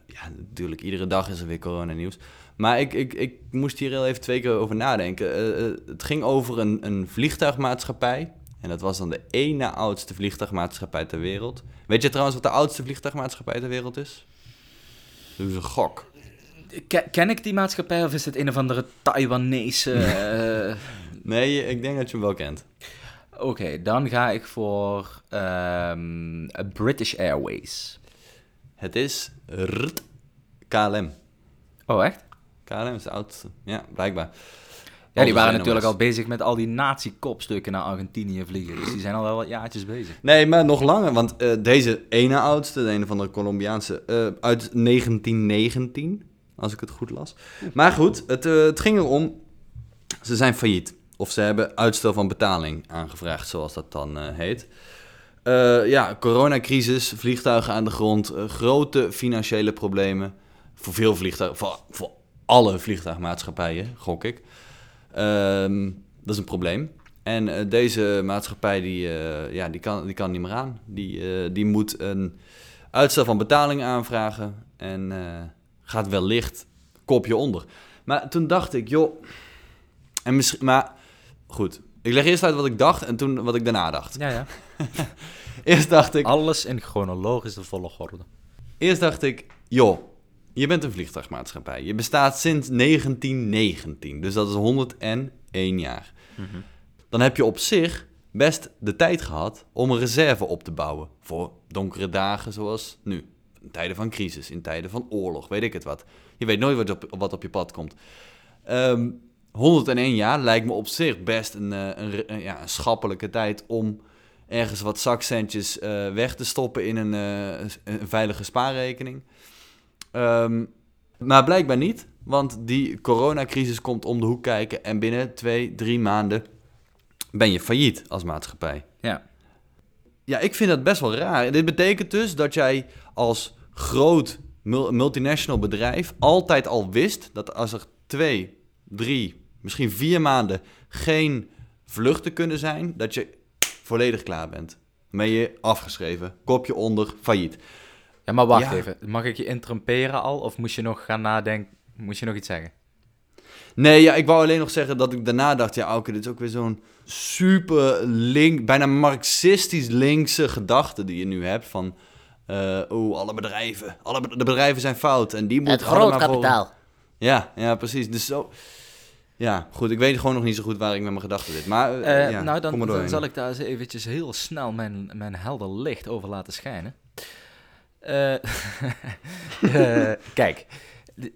ja, 0.05 0.31
natuurlijk, 0.38 0.81
iedere 0.81 1.07
dag 1.07 1.29
is 1.29 1.39
er 1.39 1.47
weer 1.47 1.59
corona-nieuws. 1.59 2.17
Maar 2.57 2.79
ik, 2.79 2.93
ik, 2.93 3.13
ik 3.13 3.33
moest 3.51 3.79
hier 3.79 3.89
heel 3.89 4.07
even 4.07 4.21
twee 4.21 4.39
keer 4.39 4.51
over 4.51 4.75
nadenken. 4.75 5.33
Eh, 5.33 5.65
eh, 5.65 5.73
het 5.85 6.03
ging 6.03 6.23
over 6.23 6.59
een, 6.59 6.77
een 6.81 7.07
vliegtuigmaatschappij. 7.07 8.33
En 8.61 8.69
dat 8.69 8.81
was 8.81 8.97
dan 8.97 9.09
de 9.09 9.53
na 9.53 9.73
oudste 9.73 10.13
vliegtuigmaatschappij 10.13 11.05
ter 11.05 11.19
wereld. 11.19 11.63
Weet 11.87 12.01
je 12.01 12.09
trouwens 12.09 12.35
wat 12.35 12.45
de 12.45 12.57
oudste 12.57 12.83
vliegtuigmaatschappij 12.83 13.59
ter 13.59 13.69
wereld 13.69 13.97
is? 13.97 14.25
Dat 15.37 15.47
is 15.47 15.55
een 15.55 15.61
gok. 15.61 16.11
Ken, 16.87 17.09
ken 17.11 17.29
ik 17.29 17.43
die 17.43 17.53
maatschappij 17.53 18.03
of 18.03 18.13
is 18.13 18.25
het 18.25 18.35
een 18.35 18.49
of 18.49 18.57
andere 18.57 18.85
Taiwanese... 19.01 19.93
eh, 20.03 20.75
Nee, 21.27 21.67
ik 21.67 21.81
denk 21.81 21.97
dat 21.97 22.05
je 22.05 22.17
hem 22.17 22.25
wel 22.25 22.33
kent. 22.33 22.65
Oké, 23.37 23.81
dan 23.81 24.09
ga 24.09 24.29
ik 24.29 24.45
voor 24.45 25.21
ehm, 25.29 26.47
British 26.73 27.15
Airways. 27.15 27.99
Het 28.75 28.95
is 28.95 29.31
RT 29.45 30.03
KLM. 30.67 31.13
Oh, 31.85 32.05
echt? 32.05 32.26
KLM 32.67 32.95
is 32.95 33.03
de 33.03 33.09
oudste. 33.09 33.47
Ja, 33.63 33.86
blijkbaar. 33.93 34.29
Ja, 35.13 35.24
die 35.24 35.33
waren 35.33 35.57
natuurlijk 35.57 35.86
al 35.86 35.95
bezig 35.95 36.27
met 36.27 36.41
al 36.41 36.55
die 36.55 36.67
nazi-kopstukken 36.67 37.71
naar 37.71 37.81
Argentinië 37.81 38.43
vliegen. 38.45 38.75
Dus 38.75 38.91
die 38.91 39.00
zijn 39.00 39.15
al 39.15 39.24
wel 39.24 39.36
wat 39.36 39.47
jaartjes 39.47 39.86
bezig. 39.86 40.15
Nee, 40.21 40.45
maar 40.45 40.65
nog 40.65 40.81
langer. 40.81 41.13
Want 41.13 41.36
eh, 41.36 41.51
deze 41.59 42.01
ene 42.09 42.39
oudste, 42.39 42.83
de 42.83 42.91
een 42.91 43.07
van 43.07 43.17
de 43.17 43.31
Colombiaanse, 43.31 44.01
eh, 44.05 44.15
uit 44.41 44.69
1919. 44.74 46.24
Als 46.55 46.74
ik 46.74 46.79
het 46.79 46.89
goed 46.89 47.09
las. 47.09 47.36
Maar 47.74 47.91
goed, 47.91 48.24
het, 48.27 48.45
eh, 48.45 48.63
het 48.63 48.79
ging 48.79 48.97
erom. 48.97 49.41
Ze 50.21 50.36
zijn 50.36 50.55
failliet. 50.55 50.93
Of 51.17 51.31
ze 51.31 51.41
hebben 51.41 51.77
uitstel 51.77 52.13
van 52.13 52.27
betaling 52.27 52.83
aangevraagd, 52.88 53.47
zoals 53.47 53.74
dat 53.74 53.91
dan 53.91 54.17
heet. 54.17 54.67
Ja, 55.86 56.17
coronacrisis, 56.19 57.13
vliegtuigen 57.15 57.74
aan 57.74 57.83
de 57.83 57.91
grond, 57.91 58.33
grote 58.47 59.12
financiële 59.12 59.74
problemen. 59.74 60.33
Voor 60.75 60.93
veel 60.93 61.15
vliegtuigen, 61.15 61.57
voor, 61.57 61.79
voor 61.89 62.12
alle 62.47 62.79
vliegtuigmaatschappijen, 62.79 63.93
gok 63.97 64.23
ik. 64.23 64.41
Ehm, 65.11 65.83
dat 66.23 66.33
is 66.33 66.37
een 66.37 66.43
probleem. 66.43 66.91
En 67.23 67.47
eh, 67.57 67.65
deze 67.69 68.21
maatschappij 68.23 68.81
die, 68.81 69.07
eh, 69.17 69.53
ja, 69.53 69.69
die, 69.69 69.79
kan, 69.81 70.05
die 70.05 70.13
kan 70.15 70.31
niet 70.31 70.41
meer 70.41 70.51
aan. 70.51 70.79
Die, 70.85 71.43
eh, 71.43 71.49
die 71.53 71.65
moet 71.65 71.99
een 71.99 72.39
uitstel 72.91 73.25
van 73.25 73.37
betaling 73.37 73.83
aanvragen 73.83 74.63
en 74.77 75.11
eh, 75.11 75.43
gaat 75.81 76.07
wellicht 76.07 76.65
kopje 77.05 77.35
onder. 77.35 77.65
Maar 78.03 78.29
toen 78.29 78.47
dacht 78.47 78.73
ik, 78.73 78.88
joh, 78.88 79.23
en 80.23 80.36
misschien, 80.36 80.65
maar 80.65 80.91
goed. 81.47 81.81
Ik 82.01 82.13
leg 82.13 82.25
eerst 82.25 82.43
uit 82.43 82.55
wat 82.55 82.65
ik 82.65 82.77
dacht 82.77 83.03
en 83.05 83.15
toen 83.15 83.43
wat 83.43 83.55
ik 83.55 83.63
daarna 83.63 83.91
dacht. 83.91 84.19
Ja, 84.19 84.29
ja. 84.29 84.45
Eerst 85.63 85.89
dacht 85.89 86.15
ik, 86.15 86.25
Alles 86.25 86.65
in 86.65 86.81
chronologische 86.81 87.63
volgorde. 87.63 88.17
eerst 88.77 89.01
dacht 89.01 89.21
ik, 89.23 89.45
joh, 89.67 89.99
je 90.60 90.67
bent 90.67 90.84
een 90.84 90.91
vliegtuigmaatschappij. 90.91 91.84
Je 91.84 91.96
bestaat 91.96 92.38
sinds 92.39 92.67
1919, 92.70 94.22
dus 94.22 94.34
dat 94.34 94.48
is 94.48 94.54
101 94.54 95.32
jaar. 95.80 96.13
Dan 97.10 97.22
heb 97.22 97.36
je 97.38 97.46
op 97.46 97.58
zich 97.58 98.08
best 98.32 98.70
de 98.80 98.96
tijd 98.96 99.22
gehad 99.22 99.65
om 99.74 99.91
een 99.91 100.00
reserve 100.00 100.46
op 100.46 100.63
te 100.63 100.72
bouwen 100.72 101.08
voor 101.22 101.52
donkere 101.67 102.10
dagen 102.10 102.54
zoals 102.54 102.98
nu. 103.04 103.26
In 103.62 103.72
tijden 103.72 103.96
van 103.96 104.10
crisis, 104.10 104.52
in 104.52 104.62
tijden 104.62 104.89
van 104.89 105.06
oorlog, 105.10 105.48
weet 105.48 105.63
ik 105.63 105.74
het 105.74 105.84
wat. 105.84 106.06
Je 106.38 106.46
weet 106.46 106.60
nooit 106.60 106.78
wat 106.78 106.89
op, 106.89 107.06
wat 107.17 107.34
op 107.34 107.41
je 107.41 107.50
pad 107.50 107.72
komt. 107.72 107.93
Ehm 108.63 109.10
101 109.52 110.15
jaar 110.15 110.39
lijkt 110.39 110.65
me 110.65 110.72
op 110.74 110.88
zich 110.88 111.24
best 111.24 111.54
een, 111.54 111.74
eh, 111.74 111.89
een- 112.28 112.39
ja, 112.41 112.62
een 112.62 112.70
schappelijke 112.70 113.30
tijd 113.30 113.63
om 113.67 114.02
ergens 114.48 114.82
wat 114.82 115.00
zakcentjes 115.00 115.80
eh, 115.80 116.13
weg 116.13 116.36
te 116.36 116.46
stoppen 116.46 116.86
in 116.88 116.96
een, 116.96 117.13
eh, 117.13 117.70
een 117.84 118.08
veilige 118.08 118.43
spaarrekening. 118.43 119.22
Ehm, 120.17 120.65
maar 121.17 121.43
blijkbaar 121.43 121.77
niet, 121.77 122.08
want 122.23 122.58
die 122.60 123.01
coronacrisis 123.01 123.82
komt 123.82 124.06
om 124.06 124.19
de 124.19 124.25
hoek 124.25 124.43
kijken 124.43 124.84
en 124.84 124.99
binnen 124.99 125.36
twee, 125.36 125.75
drie 125.75 125.99
maanden 125.99 126.45
ben 127.32 127.51
je 127.51 127.60
failliet 127.60 128.03
als 128.08 128.23
maatschappij. 128.23 128.86
Ja. 129.01 129.30
Ja, 130.23 130.39
ik 130.39 130.56
vind 130.56 130.69
dat 130.69 130.84
best 130.84 131.01
wel 131.01 131.15
raar. 131.15 131.51
Dit 131.51 131.65
betekent 131.65 132.12
dus 132.12 132.36
dat 132.36 132.53
jij 132.53 132.86
als 133.13 133.56
groot 133.73 134.39
mul- 134.62 134.91
multinational 134.91 135.60
bedrijf 135.60 136.13
altijd 136.19 136.67
al 136.67 136.91
wist 136.91 137.30
dat 137.34 137.53
als 137.53 137.73
er 137.73 137.86
twee, 138.08 138.58
drie, 138.84 139.45
misschien 139.62 139.91
vier 139.91 140.21
maanden 140.21 140.62
geen 140.88 141.49
vluchten 141.86 142.34
kunnen 142.34 142.58
zijn, 142.58 142.93
dat 142.95 143.13
je 143.13 143.27
volledig 143.60 144.23
klaar 144.23 144.49
bent. 144.49 144.69
Dan 145.10 145.19
ben 145.19 145.30
je 145.30 145.58
afgeschreven, 145.62 146.36
kopje 146.45 146.75
onder, 146.75 147.13
failliet. 147.21 147.58
Ja, 148.27 148.33
maar 148.33 148.45
wacht 148.45 148.63
Ja. 148.63 148.73
even. 148.73 148.97
Mag 149.05 149.23
ik 149.23 149.37
je 149.37 149.45
interromperen 149.45 150.21
al? 150.21 150.39
Of 150.39 150.57
moest 150.57 150.75
je 150.75 150.81
nog 150.81 151.05
gaan 151.05 151.21
nadenken? 151.21 151.73
Moest 151.95 152.19
je 152.19 152.25
nog 152.25 152.35
iets 152.35 152.47
zeggen? 152.47 152.71
Nee, 153.75 154.01
ja, 154.01 154.13
ik 154.13 154.25
wou 154.25 154.43
alleen 154.43 154.59
nog 154.59 154.69
zeggen 154.69 154.97
dat 154.97 155.13
ik 155.13 155.25
daarna 155.25 155.55
dacht, 155.55 155.75
ja, 155.75 155.95
oké, 155.97 156.11
dit 156.11 156.21
is 156.25 156.31
ook 156.31 156.39
weer 156.39 156.49
zo'n 156.49 156.81
super 157.03 158.05
link, 158.07 158.65
bijna 158.65 158.85
marxistisch 158.85 159.87
linkse 159.87 160.49
gedachte 160.49 161.03
die 161.03 161.17
je 161.17 161.25
nu 161.25 161.45
hebt 161.45 161.65
van, 161.65 161.95
eh 162.45 162.81
oh, 162.89 163.17
alle 163.17 163.33
bedrijven, 163.33 163.95
alle 164.03 164.21
be- 164.21 164.37
de 164.37 164.43
bedrijven 164.43 164.81
zijn 164.81 164.95
fout 164.95 165.33
en 165.33 165.47
die 165.47 165.59
Het 165.59 165.67
moeten 165.67 165.87
allemaal 165.87 166.07
groot 166.09 166.21
voor- 166.23 166.29
kapitaal. 166.41 166.73
Ja, 167.17 167.51
ja, 167.55 167.75
precies. 167.75 168.09
Dus 168.11 168.25
zo, 168.25 168.51
ja, 169.35 169.67
goed, 169.71 169.91
ik 169.91 169.99
weet 169.99 170.17
gewoon 170.19 170.35
nog 170.35 170.43
niet 170.43 170.55
zo 170.55 170.63
goed 170.63 170.77
waar 170.77 170.95
ik 170.95 171.01
met 171.01 171.09
mijn 171.09 171.21
gedachten 171.21 171.53
zit, 171.53 171.65
maar 171.67 172.01
eh, 172.01 172.25
Eh, 172.25 172.31
ja, 172.31 172.41
nou, 172.41 172.59
dan, 172.59 172.69
kom 172.71 172.79
maar 172.79 172.87
dan 172.87 173.09
zal 173.09 173.23
ik 173.23 173.33
daar 173.33 173.47
eens 173.49 173.57
eventjes 173.57 174.05
heel 174.05 174.33
snel 174.33 174.71
mijn, 174.71 175.09
mijn 175.13 175.35
helder 175.35 175.71
licht 175.79 176.07
over 176.07 176.29
laten 176.29 176.53
schijnen. 176.53 176.95
Eh, 177.99 178.33
eh, 179.62 180.13
kijk, 180.33 180.65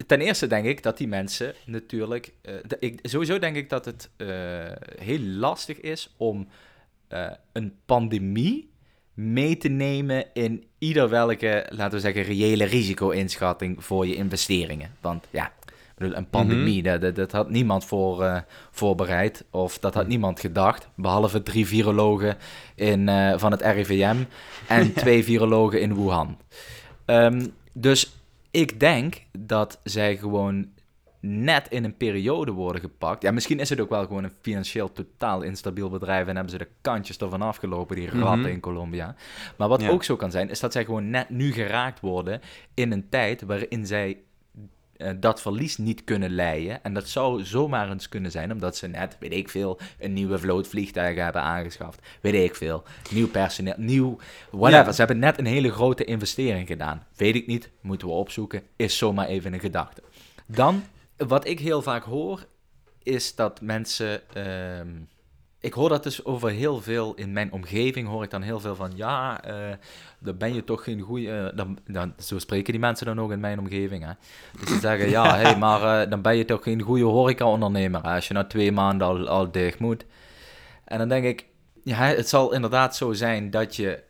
ten 0.06 0.20
eerste 0.20 0.46
denk 0.46 0.66
ik 0.66 0.82
dat 0.82 0.98
die 0.98 1.08
mensen 1.08 1.54
natuurlijk... 1.66 2.32
eh, 2.42 2.54
ik, 2.78 2.98
sowieso 3.02 3.38
denk 3.38 3.56
ik 3.56 3.68
dat 3.68 3.84
het 3.84 4.10
heel 4.98 5.20
lastig 5.20 5.80
is 5.80 6.14
om 6.16 6.48
een 7.52 7.74
pandemie 7.86 8.70
mee 9.14 9.56
te 9.56 9.68
nemen 9.68 10.26
in 10.32 10.64
ieder 10.78 11.08
welke, 11.08 11.66
laten 11.68 11.94
we 11.94 12.00
zeggen, 12.00 12.22
reële 12.22 12.64
risico-inschatting 12.64 13.84
voor 13.84 14.06
je 14.06 14.14
investeringen. 14.14 14.90
Want 15.00 15.26
ja, 15.30 15.52
een 16.04 16.28
pandemie, 16.30 16.82
dat, 16.82 17.00
dat, 17.00 17.14
dat 17.14 17.32
had 17.32 17.50
niemand 17.50 17.84
voor, 17.84 18.22
eh, 18.22 18.40
voorbereid. 18.70 19.44
Of 19.50 19.78
dat 19.78 19.94
had 19.94 20.06
niemand 20.06 20.40
gedacht. 20.40 20.88
Behalve 20.94 21.42
drie 21.42 21.66
virologen 21.66 22.36
in, 22.74 23.08
eh, 23.08 23.38
van 23.38 23.50
het 23.50 23.62
RIVM 23.62 24.16
en 24.68 24.92
twee 25.02 25.24
virologen 25.24 25.80
in 25.80 25.94
Wuhan. 25.94 26.38
Ehm, 27.04 27.46
dus 27.72 28.16
ik 28.50 28.80
denk 28.80 29.22
dat 29.38 29.80
zij 29.84 30.16
gewoon 30.16 30.66
net 31.20 31.66
in 31.68 31.84
een 31.84 31.96
periode 31.96 32.50
worden 32.52 32.80
gepakt. 32.80 33.22
Ja, 33.22 33.30
misschien 33.30 33.58
is 33.60 33.68
het 33.68 33.80
ook 33.80 33.88
wel 33.90 34.06
gewoon 34.06 34.24
een 34.24 34.32
financieel 34.40 34.92
totaal 34.92 35.42
instabiel 35.42 35.88
bedrijf 35.90 36.26
en 36.26 36.34
hebben 36.34 36.52
ze 36.52 36.58
de 36.58 36.68
kantjes 36.80 37.16
ervan 37.16 37.42
afgelopen, 37.42 37.96
die 37.96 38.10
ratten 38.10 38.38
Mhm. 38.40 38.48
in 38.48 38.60
Colombia. 38.60 39.14
Maar 39.56 39.68
wat 39.68 39.80
Ja. 39.82 39.88
ook 39.88 40.04
zo 40.04 40.16
kan 40.16 40.30
zijn, 40.30 40.50
is 40.50 40.60
dat 40.60 40.72
zij 40.72 40.84
gewoon 40.84 41.10
net 41.10 41.30
nu 41.30 41.52
geraakt 41.52 42.00
worden 42.00 42.40
in 42.74 42.92
een 42.92 43.08
tijd 43.08 43.42
waarin 43.42 43.86
zij 43.86 44.18
eh, 45.02 45.14
dat 45.20 45.40
verlies 45.40 45.76
niet 45.76 46.04
kunnen 46.04 46.30
leiden. 46.30 46.84
En 46.84 46.94
dat 46.94 47.08
zou 47.08 47.44
zomaar 47.44 47.90
eens 47.90 48.08
kunnen 48.08 48.30
zijn, 48.30 48.52
omdat 48.52 48.76
ze 48.76 48.86
net, 48.86 49.16
weet 49.20 49.32
ik 49.32 49.48
veel, 49.48 49.78
een 49.98 50.12
nieuwe 50.12 50.38
vloot 50.38 50.68
vliegtuigen 50.68 51.24
hebben 51.24 51.42
aangeschaft. 51.42 52.00
Weet 52.20 52.34
ik 52.34 52.54
veel. 52.54 52.82
Nieuw 53.10 53.28
personeel, 53.28 53.74
nieuw 53.76 54.18
whatever. 54.50 54.86
Ja. 54.86 54.92
Ze 54.92 54.98
hebben 54.98 55.18
net 55.18 55.38
een 55.38 55.46
hele 55.46 55.72
grote 55.72 56.04
investering 56.04 56.66
gedaan. 56.66 57.06
Weet 57.16 57.34
ik 57.34 57.46
niet, 57.46 57.70
moeten 57.80 58.08
we 58.08 58.14
opzoeken. 58.14 58.62
Is 58.76 58.98
zomaar 58.98 59.26
even 59.26 59.52
een 59.52 59.60
gedachte. 59.60 60.02
Dan, 60.46 60.82
wat 61.16 61.46
ik 61.46 61.58
heel 61.60 61.82
vaak 61.82 62.04
hoor, 62.04 62.46
is 63.02 63.34
dat 63.34 63.60
mensen 63.60 64.34
ehm, 64.34 64.88
ik 65.62 65.72
hoor 65.72 65.88
dat 65.88 66.02
dus 66.02 66.24
over 66.24 66.50
heel 66.50 66.80
veel, 66.80 67.14
in 67.14 67.32
mijn 67.32 67.52
omgeving 67.52 68.08
hoor 68.08 68.22
ik 68.22 68.30
dan 68.30 68.42
heel 68.42 68.60
veel 68.60 68.74
van, 68.74 68.92
ja, 68.94 69.44
eh, 69.44 69.76
dan 70.18 70.36
ben 70.36 70.54
je 70.54 70.64
toch 70.64 70.84
geen 70.84 71.00
goede, 71.00 71.52
dan, 71.54 71.78
dan, 71.86 72.14
zo 72.18 72.38
spreken 72.38 72.72
die 72.72 72.80
mensen 72.80 73.06
dan 73.06 73.20
ook 73.20 73.32
in 73.32 73.40
mijn 73.40 73.58
omgeving, 73.58 74.04
hè. 74.04 74.12
Dus 74.60 74.68
ze 74.68 74.78
zeggen, 74.78 75.08
ja, 75.08 75.36
hey, 75.40 75.58
maar 75.58 76.02
eh, 76.02 76.10
dan 76.10 76.22
ben 76.22 76.36
je 76.36 76.44
toch 76.44 76.62
geen 76.62 76.80
goede 76.80 77.04
horeca-ondernemer, 77.04 78.00
als 78.00 78.28
je 78.28 78.34
na 78.34 78.44
twee 78.44 78.72
maanden 78.72 79.06
al, 79.06 79.28
al 79.28 79.50
dicht 79.50 79.78
moet. 79.78 80.04
En 80.84 80.98
dan 80.98 81.08
denk 81.08 81.24
ik, 81.24 81.46
ja, 81.82 81.96
het 81.96 82.28
zal 82.28 82.52
inderdaad 82.52 82.96
zo 82.96 83.12
zijn 83.12 83.50
dat 83.50 83.76
je 83.76 84.02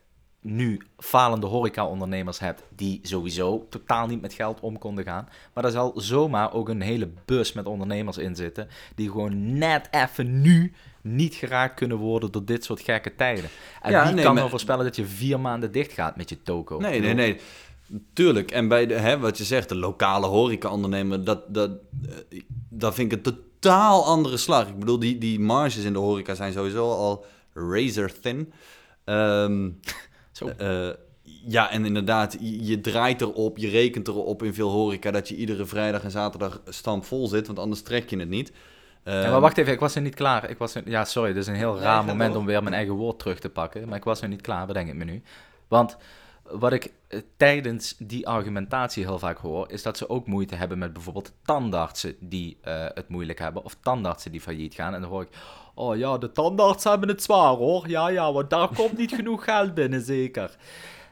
nu 0.44 0.80
falende 0.98 1.46
horeca-ondernemers 1.46 2.38
hebt 2.38 2.62
die 2.76 3.00
sowieso 3.02 3.66
totaal 3.70 4.06
niet 4.06 4.20
met 4.20 4.32
geld 4.32 4.60
om 4.60 4.78
konden 4.78 5.04
gaan. 5.04 5.28
Maar 5.54 5.64
er 5.64 5.70
zal 5.70 5.92
zomaar 5.96 6.52
ook 6.54 6.68
een 6.68 6.80
hele 6.80 7.08
bus 7.24 7.52
met 7.52 7.66
ondernemers 7.66 8.18
in 8.18 8.36
zitten 8.36 8.68
die 8.94 9.10
gewoon 9.10 9.58
net 9.58 9.88
even 9.90 10.40
nu 10.40 10.72
niet 11.00 11.34
geraakt 11.34 11.74
kunnen 11.74 11.96
worden 11.96 12.32
door 12.32 12.44
dit 12.44 12.64
soort 12.64 12.80
gekke 12.80 13.14
tijden. 13.14 13.50
En 13.82 13.90
Ja, 13.90 14.04
wie 14.04 14.12
nee, 14.14 14.14
kan 14.14 14.24
maar- 14.24 14.34
nou 14.34 14.50
voorspellen 14.50 14.84
dat 14.84 14.96
je 14.96 15.06
vier 15.06 15.40
maanden 15.40 15.72
dicht 15.72 15.92
gaat 15.92 16.16
met 16.16 16.28
je 16.28 16.42
toko? 16.42 16.78
Nee, 16.78 17.00
nee, 17.00 17.14
nee. 17.14 17.40
Tuurlijk. 18.12 18.50
En 18.50 18.68
bij 18.68 18.86
de, 18.86 18.94
hè, 18.94 19.18
wat 19.18 19.38
je 19.38 19.44
zegt, 19.44 19.68
de 19.68 19.74
lokale 19.76 20.26
horeca-ondernemer, 20.26 21.24
dat, 21.24 21.54
dat, 21.54 21.70
eh, 22.30 22.40
dat 22.68 22.94
vind 22.94 23.12
ik 23.12 23.18
een 23.26 23.34
totaal 23.34 24.04
andere 24.04 24.36
slag. 24.36 24.68
Ik 24.68 24.78
bedoel, 24.78 24.98
die, 24.98 25.18
die 25.18 25.40
marges 25.40 25.84
in 25.84 25.92
de 25.92 25.98
horeca 25.98 26.34
zijn 26.34 26.52
sowieso 26.52 26.90
al 26.90 27.24
razor 27.54 28.10
thin. 28.20 28.52
Ehm, 29.04 29.68
Zo. 30.32 30.48
eh, 30.58 30.88
ja, 31.46 31.70
en 31.70 31.84
inderdaad, 31.84 32.36
je, 32.40 32.80
draait 32.80 33.20
erop, 33.20 33.58
je 33.58 33.68
rekent 33.68 34.08
erop 34.08 34.42
in 34.42 34.54
veel 34.54 34.68
horeca 34.70 35.10
dat 35.10 35.28
je 35.28 35.36
iedere 35.36 35.66
vrijdag 35.66 36.04
en 36.04 36.10
zaterdag 36.10 36.60
stampvol 36.68 37.26
zit, 37.26 37.46
want 37.46 37.58
anders 37.58 37.82
trek 37.82 38.10
je 38.10 38.18
het 38.18 38.28
niet. 38.28 38.52
Ja, 39.04 39.22
Ehm, 39.22 39.30
maar 39.30 39.40
wacht 39.40 39.58
even, 39.58 39.72
ik 39.72 39.80
was 39.80 39.94
er 39.94 40.02
niet 40.02 40.14
klaar. 40.14 40.50
Ik 40.50 40.58
was 40.58 40.74
er- 40.74 40.88
ja, 40.90 41.04
sorry, 41.04 41.32
dit 41.32 41.42
is 41.42 41.46
een 41.48 41.54
heel 41.54 41.78
raar 41.78 42.04
moment 42.04 42.36
om 42.36 42.46
weer 42.46 42.62
mijn 42.62 42.74
eigen 42.74 42.94
woord 42.94 43.18
terug 43.18 43.38
te 43.38 43.48
pakken. 43.48 43.88
Maar 43.88 43.96
ik 43.98 44.04
was 44.04 44.20
er 44.22 44.28
niet 44.28 44.40
klaar, 44.40 44.66
bedenk 44.66 44.88
ik 44.88 44.94
me 44.94 45.04
nu. 45.04 45.22
Want 45.68 45.96
wat 46.52 46.72
ik 46.72 46.92
eh, 47.08 47.20
tijdens 47.36 47.94
die 47.98 48.28
argumentatie 48.28 49.04
heel 49.04 49.18
vaak 49.18 49.38
hoor, 49.38 49.70
is 49.70 49.82
dat 49.82 49.96
ze 49.96 50.08
ook 50.08 50.26
moeite 50.26 50.54
hebben 50.54 50.78
met 50.78 50.92
bijvoorbeeld 50.92 51.32
tandartsen 51.44 52.16
die 52.20 52.56
eh, 52.60 52.86
het 52.94 53.08
moeilijk 53.08 53.38
hebben, 53.38 53.64
of 53.64 53.76
tandartsen 53.80 54.30
die 54.30 54.40
failliet 54.40 54.74
gaan. 54.74 54.94
En 54.94 55.00
dan 55.00 55.10
hoor 55.10 55.22
ik, 55.22 55.28
oh 55.74 55.96
ja, 55.96 56.18
de 56.18 56.32
tandartsen 56.32 56.90
hebben 56.90 57.08
het 57.08 57.22
zwaar 57.22 57.54
hoor. 57.54 57.88
Ja, 57.88 58.08
ja, 58.08 58.32
want 58.32 58.50
daar 58.50 58.68
komt 58.76 58.96
niet 58.96 59.14
genoeg 59.14 59.44
geld 59.44 59.74
binnen, 59.74 60.00
zeker. 60.00 60.56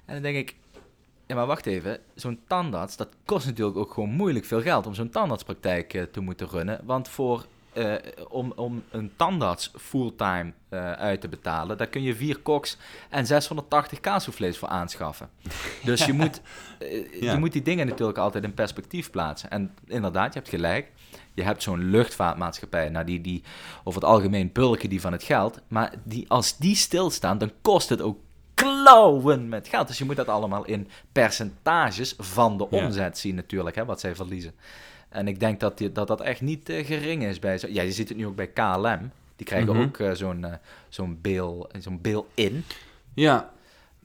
En 0.04 0.14
dan 0.14 0.22
denk 0.22 0.36
ik, 0.36 0.56
ja, 1.26 1.34
maar 1.34 1.46
wacht 1.46 1.66
even. 1.66 1.98
Zo'n 2.14 2.40
tandarts, 2.46 2.96
dat 2.96 3.08
kost 3.24 3.46
natuurlijk 3.46 3.76
ook 3.76 3.92
gewoon 3.92 4.10
moeilijk 4.10 4.44
veel 4.44 4.60
geld 4.60 4.86
om 4.86 4.94
zo'n 4.94 5.10
tandartspraktijk 5.10 5.94
eh, 5.94 6.02
te 6.02 6.20
moeten 6.20 6.48
runnen. 6.48 6.80
Want 6.84 7.08
voor, 7.08 7.46
eh, 7.72 7.94
om, 8.28 8.52
om 8.56 8.82
een 8.90 9.12
tandarts 9.16 9.70
fulltime 9.78 10.52
eh, 10.68 10.92
uit 10.92 11.20
te 11.20 11.28
betalen, 11.28 11.78
daar 11.78 11.86
kun 11.86 12.02
je 12.02 12.16
vier 12.16 12.38
koks 12.38 12.76
en 13.10 13.26
680 13.26 14.00
kaassoufflés 14.00 14.58
voor 14.58 14.68
aanschaffen. 14.68 15.30
Dus 15.84 16.04
je 16.04 16.12
moet, 16.20 16.40
eh, 16.78 17.20
Ja. 17.22 17.32
je 17.32 17.38
moet 17.38 17.52
die 17.52 17.62
dingen 17.62 17.86
natuurlijk 17.86 18.18
altijd 18.18 18.44
in 18.44 18.54
perspectief 18.54 19.10
plaatsen. 19.10 19.50
En 19.50 19.74
inderdaad, 19.86 20.32
je 20.32 20.38
hebt 20.38 20.50
gelijk. 20.50 20.92
Je 21.34 21.42
hebt 21.42 21.62
zo'n 21.62 21.90
luchtvaartmaatschappij, 21.90 22.88
nou 22.88 23.04
die, 23.04 23.20
die 23.20 23.42
over 23.84 24.00
het 24.00 24.10
algemeen 24.10 24.52
bulken 24.52 24.88
die 24.88 25.00
van 25.00 25.12
het 25.12 25.22
geld. 25.22 25.60
Maar 25.68 25.92
die, 26.04 26.24
als 26.28 26.56
die 26.56 26.76
stilstaan, 26.76 27.38
dan 27.38 27.52
kost 27.62 27.88
het 27.88 28.00
ook 28.02 28.18
klauwen 28.62 29.48
met 29.48 29.68
geld. 29.68 29.88
Dus 29.88 29.98
je 29.98 30.04
moet 30.04 30.16
dat 30.16 30.28
allemaal 30.28 30.64
in 30.64 30.88
percentages 31.12 32.14
van 32.18 32.58
de 32.58 32.70
omzet 32.70 33.18
zien 33.18 33.34
natuurlijk, 33.34 33.76
hè, 33.76 33.84
wat 33.84 34.00
zij 34.00 34.14
verliezen. 34.14 34.52
En 35.08 35.28
ik 35.28 35.40
denk 35.40 35.60
dat 35.60 35.78
die, 35.78 35.92
dat, 35.92 36.06
dat 36.08 36.20
echt 36.20 36.40
niet 36.40 36.68
eh, 36.68 36.86
gering 36.86 37.24
is 37.24 37.38
bij 37.38 37.58
zo. 37.58 37.66
Ja, 37.70 37.82
je 37.82 37.92
ziet 37.92 38.08
het 38.08 38.18
nu 38.18 38.26
ook 38.26 38.36
bij 38.36 38.46
KLM. 38.48 39.10
Die 39.36 39.46
krijgen 39.46 39.74
Mhm. 39.76 39.82
ook 39.82 39.98
eh, 39.98 40.10
zo'n 40.12 40.44
eh, 40.44 40.52
zo'n 40.88 41.18
bail, 41.22 41.70
zo'n 41.78 42.00
bail-in. 42.00 42.64
Ja. 43.14 43.50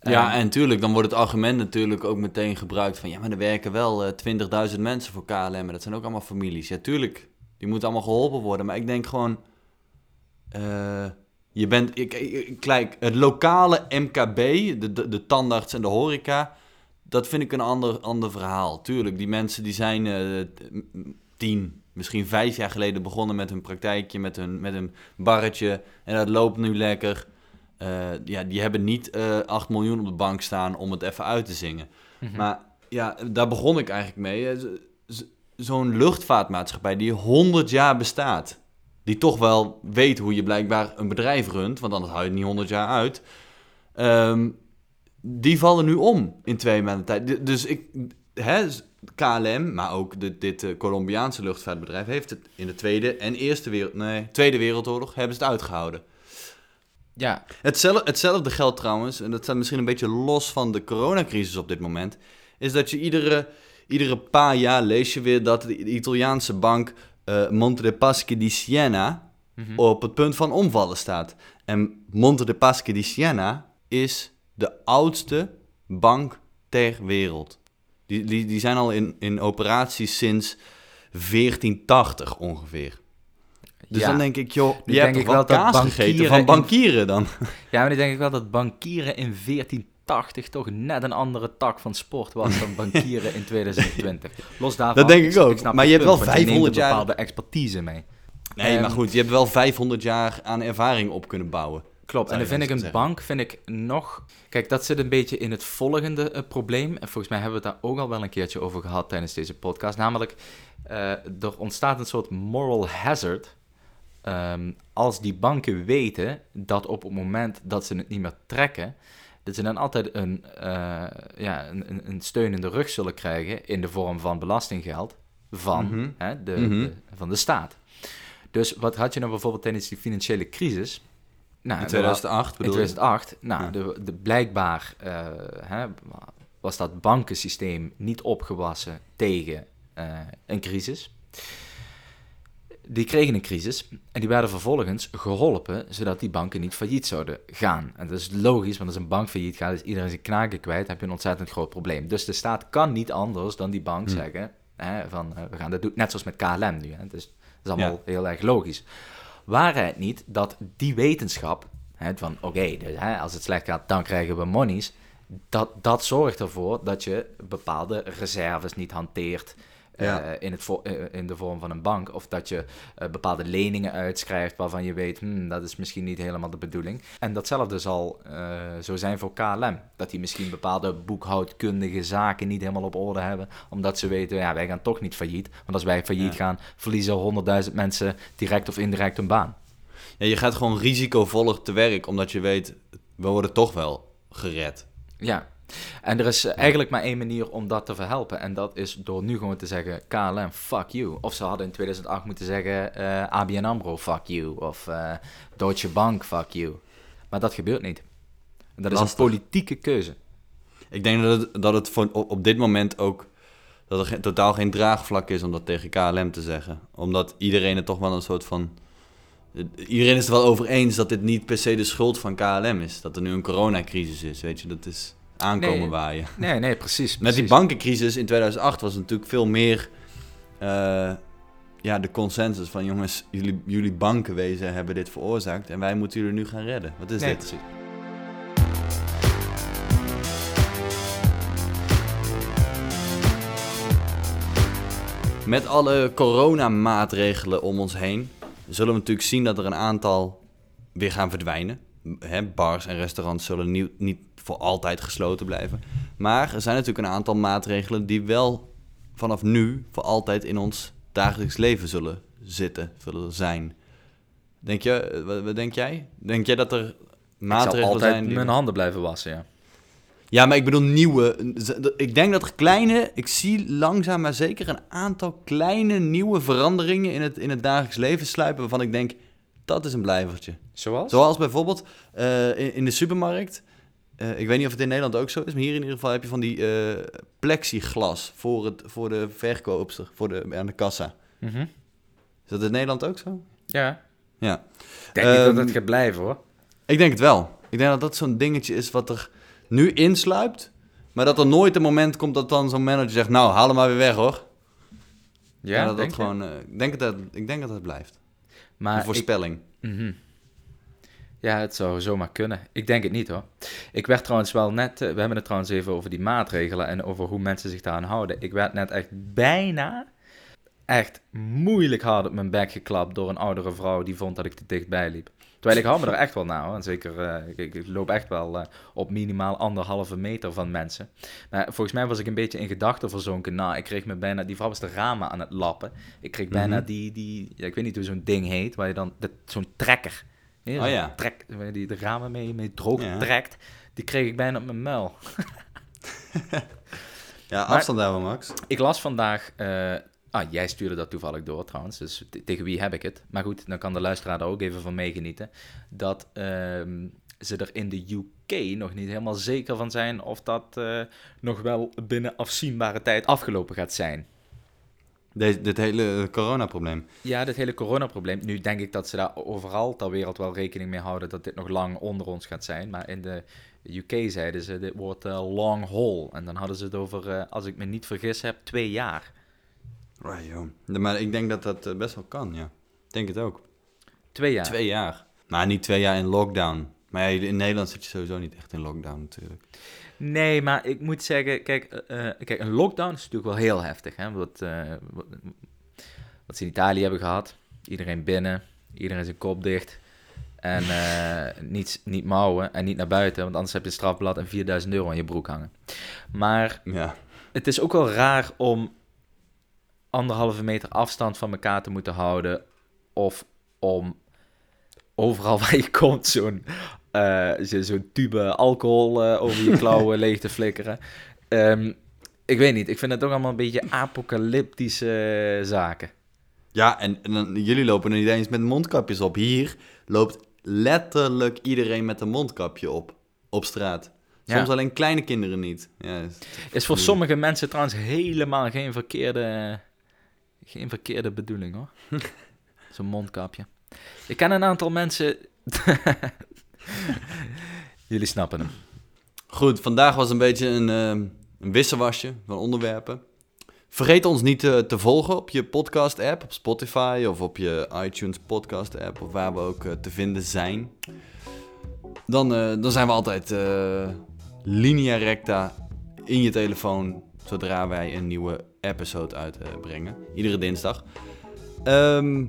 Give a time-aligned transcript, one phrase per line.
[0.02, 3.10] Ja, en tuurlijk, dan wordt het argument natuurlijk ook meteen gebruikt van...
[3.10, 4.12] ja, maar er werken wel eh
[4.72, 6.68] 20.000 mensen voor KLM en dat zijn ook allemaal families.
[6.68, 8.66] Ja, tuurlijk, die moeten allemaal geholpen worden.
[8.66, 9.40] Maar ik denk gewoon...
[11.56, 12.00] je bent...
[12.00, 14.36] Ik, kijk, het lokale MKB,
[14.82, 16.56] de, de, de tandarts en de horeca...
[17.04, 18.82] dat vind ik een ander, ander verhaal.
[18.82, 20.46] Tuurlijk, die mensen die zijn eh,
[21.38, 24.20] tien, misschien vijf jaar geleden begonnen met hun praktijkje...
[24.20, 27.28] met hun, met een barretje en dat loopt nu lekker...
[27.78, 31.26] Eh, ja, die hebben niet eh 8 miljoen op de bank staan om het even
[31.26, 31.88] uit te zingen.
[32.20, 32.36] Mhm.
[32.36, 34.60] Maar ja, daar begon ik eigenlijk mee.
[34.60, 34.68] Zo-
[35.08, 35.24] zo-
[35.56, 38.60] Zo'n luchtvaartmaatschappij die 100 jaar bestaat.
[39.06, 42.38] Die toch wel weet hoe je blijkbaar een bedrijf runt, want anders hou je het
[42.38, 43.22] niet 100 jaar uit.
[43.94, 44.50] Ehm,
[45.22, 47.46] die vallen nu om in twee maanden tijd.
[47.46, 47.82] Dus ik,
[48.34, 48.68] hè,
[49.16, 53.70] KLM, maar ook de, dit eh, Colombiaanse luchtvaartbedrijf, heeft het in de Tweede en Eerste
[53.70, 56.02] Wereld, nee, Tweede Wereldoorlog hebben ze het uitgehouden.
[57.14, 61.56] Ja, Hetzelfde, hetzelfde geldt trouwens, en dat staat misschien een beetje los van de coronacrisis
[61.56, 62.18] op dit moment,
[62.58, 63.48] is dat je iedere,
[63.88, 66.94] iedere paar jaar lees je weer dat de Italiaanse bank
[67.26, 69.24] eh, Monte dei Paschi di Siena
[69.56, 69.80] Mhm.
[69.80, 71.36] op het punt van omvallen staat.
[71.66, 75.50] En Monte dei Paschi di Siena is de oudste
[75.88, 77.60] bank ter wereld.
[78.06, 80.58] Die, die, die zijn al in, in operatie sinds
[81.12, 83.00] 1480 ongeveer.
[83.88, 84.08] Dus ja.
[84.08, 87.28] dan denk ik, joh, Nu je hebt toch ik wel kaas gegeten van bankieren dan?
[87.72, 89.84] ja, maar dan denk ik wel dat bankieren in 1480
[90.50, 94.32] toch net een andere tak van sport was dan bankieren in 2020.
[94.60, 94.96] Los daarvan.
[94.96, 95.74] Dat denk ik ook.
[95.74, 98.04] Maar je hebt wel want je neemt 500 een jaar- bepaalde expertise mee.
[98.56, 101.84] Nee, maar goed, je hebt wel 500 jaar aan ervaring op kunnen bouwen.
[102.06, 103.00] Klopt, en dan vind ik een zeggen.
[103.00, 104.26] bank vind ik nog...
[104.50, 106.98] Kijk, dat zit een beetje in het volgende eh, probleem.
[106.98, 109.34] En volgens mij hebben we het daar ook al wel een keertje over gehad tijdens
[109.34, 109.98] deze podcast.
[109.98, 110.36] Namelijk,
[110.84, 113.56] eh, er ontstaat een soort moral hazard...
[114.22, 118.96] ehm, als die banken weten dat op het moment dat ze het niet meer trekken...
[119.46, 121.04] dat ze dan altijd een, eh,
[121.38, 123.66] ja, een, een- steun in de rug zullen krijgen...
[123.66, 125.16] in de vorm van belastinggeld
[125.52, 126.10] van, Mhm.
[126.18, 126.70] hè, de, Mhm.
[126.70, 127.76] de- van de staat.
[128.52, 131.02] Dus wat had je nou bijvoorbeeld tijdens die financiële crisis...
[131.62, 132.86] Nou, In er wa- 2008 in bedoel je?
[132.86, 133.70] 2008, nou, Ja.
[133.70, 135.28] de, de, blijkbaar eh,
[135.62, 135.88] hè,
[136.60, 141.16] was dat bankensysteem niet opgewassen tegen eh, een crisis.
[142.88, 147.40] Die kregen een crisis en die werden vervolgens geholpen zodat die banken niet failliet zouden
[147.48, 147.92] gaan.
[147.96, 150.88] En dat is logisch, want als een bank failliet gaat, is iedereen zijn knaken kwijt,
[150.88, 152.08] heb je een ontzettend groot probleem.
[152.08, 154.16] Dus de staat kan niet anders dan die bank Hm.
[154.16, 156.92] zeggen, hè, van eh, we gaan dat doen, net zoals met KLM nu.
[156.92, 157.08] Hè.
[157.08, 157.26] Dus
[157.62, 158.12] dat is allemaal Ja.
[158.12, 158.84] heel erg logisch.
[159.44, 164.38] Waarheid niet dat die wetenschap, hè, van oké, dus, als het slecht gaat, dan krijgen
[164.38, 164.94] we monies.
[165.50, 169.56] Dat, dat zorgt ervoor dat je bepaalde reserves niet hanteert.
[169.98, 172.14] Eh, in, het vo- eh, in de vorm van een bank.
[172.14, 176.18] Of dat je eh, bepaalde leningen uitschrijft waarvan je weet, hmm, dat is misschien niet
[176.18, 177.02] helemaal de bedoeling.
[177.20, 179.80] En datzelfde zal eh, zo zijn voor KLM.
[179.96, 183.50] Dat die misschien bepaalde boekhoudkundige zaken niet helemaal op orde hebben.
[183.70, 185.50] Omdat ze weten, ja, wij gaan toch niet failliet.
[185.50, 186.38] Want als wij failliet Ja.
[186.46, 189.56] gaan, verliezen honderdduizend mensen direct of indirect hun baan.
[190.18, 192.74] Ja, je gaat gewoon risicovoller te werk, omdat je weet,
[193.16, 194.88] we worden toch wel gered.
[195.18, 195.48] Ja,
[196.02, 198.40] en er is eigenlijk maar één manier om dat te verhelpen.
[198.40, 201.18] En dat is door nu gewoon te zeggen, KLM, fuck you.
[201.22, 204.56] Of ze hadden in 2008 moeten zeggen, eh, ABN AMRO, fuck you.
[204.58, 205.12] Of eh,
[205.56, 206.76] Deutsche Bank, fuck you.
[207.30, 208.04] Maar dat gebeurt niet.
[208.76, 210.16] En dat is een politieke keuze.
[210.90, 213.28] Ik denk dat het, dat het voor, op, op dit moment ook
[213.88, 216.80] dat er geen- totaal geen draagvlak is om dat tegen KLM te zeggen.
[216.92, 218.70] Omdat iedereen het toch wel een soort van...
[219.88, 222.36] Iedereen is het er wel over eens dat dit niet per se de schuld van
[222.36, 223.02] KLM is.
[223.02, 224.68] Dat er nu een coronacrisis is, weet je.
[224.68, 225.90] Dat is aankomen Nee.
[225.90, 226.26] waaien.
[226.38, 227.18] Nee, nee, precies.
[227.18, 229.90] Met die bankencrisis in 2008 was natuurlijk veel meer...
[230.58, 231.12] eh,
[231.82, 236.36] ja, de consensus van jongens, jullie, jullie bankenwezen hebben dit veroorzaakt en wij moeten jullie
[236.36, 236.94] nu gaan redden.
[237.00, 237.38] Wat is Nee, dit?
[237.38, 237.60] precies.
[245.46, 248.30] Met alle coronamaatregelen om ons heen
[248.70, 250.42] zullen we natuurlijk zien dat er een aantal
[250.94, 251.80] weer gaan verdwijnen.
[252.20, 255.82] Hè, bars en restaurants zullen nieuw- niet voor altijd gesloten blijven.
[256.18, 258.74] Maar er zijn natuurlijk een aantal maatregelen die wel
[259.16, 263.76] vanaf nu voor altijd in ons dagelijks leven zullen zitten, zullen zijn.
[264.60, 266.08] Denk je, eh, wat, denk jij?
[266.16, 266.96] Denk jij dat er Ik
[267.38, 268.26] maatregelen altijd zijn?
[268.26, 269.46] die- mijn handen blijven wassen, ja.
[270.30, 271.54] ja, maar ik bedoel nieuwe.
[271.98, 273.12] Ik denk dat er kleine.
[273.14, 277.96] Ik zie langzaam maar zeker een aantal kleine nieuwe veranderingen in het, in het dagelijks
[277.98, 278.60] leven sluipen.
[278.62, 279.12] Waarvan ik denk
[279.66, 280.54] dat is een blijvertje.
[280.74, 281.12] Zoals?
[281.12, 283.64] Zoals bijvoorbeeld eh, in, in de supermarkt.
[284.16, 285.94] Eh, ik weet niet of het in Nederland ook zo is, maar hier in ieder
[285.94, 287.04] geval heb je van die eh,
[287.40, 291.16] plexiglas voor, het, voor de verkoopster, voor de, aan de kassa.
[291.40, 291.62] Mhm.
[292.44, 293.42] Is dat in Nederland ook zo?
[293.66, 294.02] Ja.
[294.40, 294.56] Ja.
[294.56, 296.38] Ik denk niet dat Ehm, het gaat blijven, hoor.
[296.86, 297.60] Ik denk het wel.
[297.70, 299.30] Ik denk dat dat zo'n dingetje is wat er
[299.68, 300.72] nu insluipt.
[301.12, 303.30] Maar dat er nooit een moment komt dat dan zo'n manager zegt...
[303.30, 304.44] Nou, haal hem maar weer weg, hoor.
[305.62, 306.16] Ja, dat dat denk je?
[306.16, 306.44] gewoon...
[306.44, 308.20] eh, ik, denk dat, ik denk dat het blijft.
[308.78, 309.60] Maar een ik- voorspelling.
[309.82, 310.12] Mhm.
[311.40, 312.60] Ja, het zou zomaar kunnen.
[312.72, 313.44] Ik denk het niet hoor.
[313.92, 317.04] Ik werd trouwens wel net, eh, we hebben het trouwens even over die maatregelen en
[317.04, 318.36] over hoe mensen zich daaraan houden.
[318.40, 320.08] Ik werd net echt bijna,
[320.86, 324.54] echt moeilijk hard op mijn bek geklapt door een oudere vrouw die vond dat ik
[324.54, 325.30] te dichtbij liep.
[325.60, 326.76] Terwijl ik hou me er echt wel naar hoor.
[326.76, 331.10] En Zeker, eh, ik, ik loop echt wel eh, op minimaal anderhalve meter van mensen.
[331.50, 333.56] Maar volgens mij was ik een beetje in gedachten verzonken.
[333.56, 335.92] Nou, ik kreeg me bijna, die vrouw was de ramen aan het lappen.
[336.22, 336.86] Ik kreeg bijna Mhm.
[336.86, 339.14] die, die, ja, ik weet niet hoe zo'n ding heet, waar je dan,
[339.46, 340.24] zo'n trekker.
[340.66, 341.14] Oh ja.
[341.16, 343.18] Trek, die de ramen mee, mee droog Ja.
[343.18, 343.56] trekt.
[343.94, 345.14] Die kreeg ik bijna op mijn muil.
[347.48, 348.54] Ja, afstand daarvan, Max.
[348.68, 349.52] Ik las vandaag.
[349.56, 349.96] eh,
[350.32, 351.98] ah, jij stuurde dat toevallig door trouwens.
[351.98, 353.24] Dus tegen wie heb ik het?
[353.30, 355.50] Maar goed, dan kan de luisteraar er ook even van meegenieten.
[355.90, 357.08] Dat ehm,
[357.40, 358.06] ze er in de
[358.50, 361.02] UK nog niet helemaal zeker van zijn of dat eh,
[361.40, 364.28] nog wel binnen afzienbare tijd afgelopen gaat zijn.
[365.38, 367.06] Deze, dit hele coronaprobleem.
[367.22, 368.40] Ja, dit hele coronaprobleem.
[368.44, 371.56] Nu denk ik dat ze daar overal ter wereld wel rekening mee houden dat dit
[371.56, 372.90] nog lang onder ons gaat zijn.
[372.90, 373.44] Maar in de
[373.84, 376.30] UK zeiden ze, dit wordt eh, long haul.
[376.34, 379.32] En dan hadden ze het over, eh, als ik me niet vergis heb, twee jaar.
[380.22, 380.68] Right, joh.
[380.86, 382.64] Ja, Maar ik denk dat dat eh, best wel kan, ja.
[383.08, 383.62] Ik denk het ook.
[384.32, 384.66] Twee jaar.
[384.66, 385.26] Twee jaar.
[385.48, 386.88] Maar niet twee jaar in lockdown.
[387.16, 389.64] Maar ja, in Nederland zit je sowieso niet echt in lockdown natuurlijk.
[390.18, 393.84] Nee, maar ik moet zeggen, kijk, eh, eh, kijk een lockdown is natuurlijk wel heel
[393.84, 394.16] heftig.
[394.16, 394.32] Hè?
[394.32, 395.26] Wat, eh, wat,
[396.46, 397.56] wat ze in Italië hebben gehad.
[397.86, 400.00] Iedereen binnen, iedereen zijn kop dicht.
[400.56, 404.38] En eh, niet, niet mouwen en niet naar buiten, want anders heb je een strafblad
[404.38, 405.72] en 4000 euro aan je broek hangen.
[406.32, 407.16] Maar Ja.
[407.52, 408.94] het is ook wel raar om
[410.10, 412.62] anderhalve meter afstand van elkaar te moeten houden.
[413.14, 413.46] Of
[413.80, 414.20] om
[415.16, 416.66] overal waar je komt zo'n
[417.16, 421.00] eh, zo- zo'n tube alcohol eh, over je klauwen leeg te flikkeren.
[421.48, 421.92] Ehm,
[422.46, 426.10] ik weet niet, ik vind het ook allemaal een beetje apocalyptische zaken.
[426.72, 427.20] Ja, en,
[427.64, 429.36] jullie lopen er niet eens met mondkapjes op.
[429.36, 429.76] Hier
[430.06, 433.16] loopt letterlijk iedereen met een mondkapje op.
[433.50, 434.12] Op straat.
[434.46, 434.72] Soms Ja.
[434.74, 435.90] alleen kleine kinderen niet.
[436.00, 436.38] Ja, is-
[436.72, 439.80] Is voor sommige mensen trouwens helemaal geen verkeerde,
[440.66, 441.90] geen verkeerde bedoeling hoor.
[442.92, 443.66] Zo'n mondkapje.
[444.28, 445.38] Ik ken een aantal mensen.
[448.08, 448.70] Jullie snappen hem.
[449.48, 451.24] Goed, vandaag was een beetje een, ehm,
[451.60, 453.22] een wisselwasje van onderwerpen.
[453.90, 458.40] Vergeet ons niet eh, te volgen op je podcast-app, op Spotify of op je iTunes
[458.46, 460.90] podcast-app, of waar we ook eh, te vinden zijn.
[462.26, 464.10] Dan, eh, dan zijn we altijd eh,
[464.64, 465.74] linea recta
[466.24, 470.16] in je telefoon zodra wij een nieuwe episode uitbrengen.
[470.36, 471.04] Iedere dinsdag.
[471.84, 472.46] Ehm,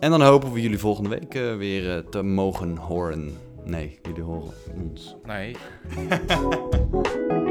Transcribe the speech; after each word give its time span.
en 0.00 0.10
dan 0.10 0.22
hopen 0.22 0.52
we 0.52 0.60
jullie 0.60 0.78
volgende 0.78 1.08
week 1.08 1.32
weer 1.32 2.04
te 2.08 2.22
mogen 2.22 2.76
horen. 2.76 3.36
Nee, 3.64 3.98
jullie 4.02 4.22
horen 4.22 4.52
ons. 4.74 5.16
Nee. 5.26 5.56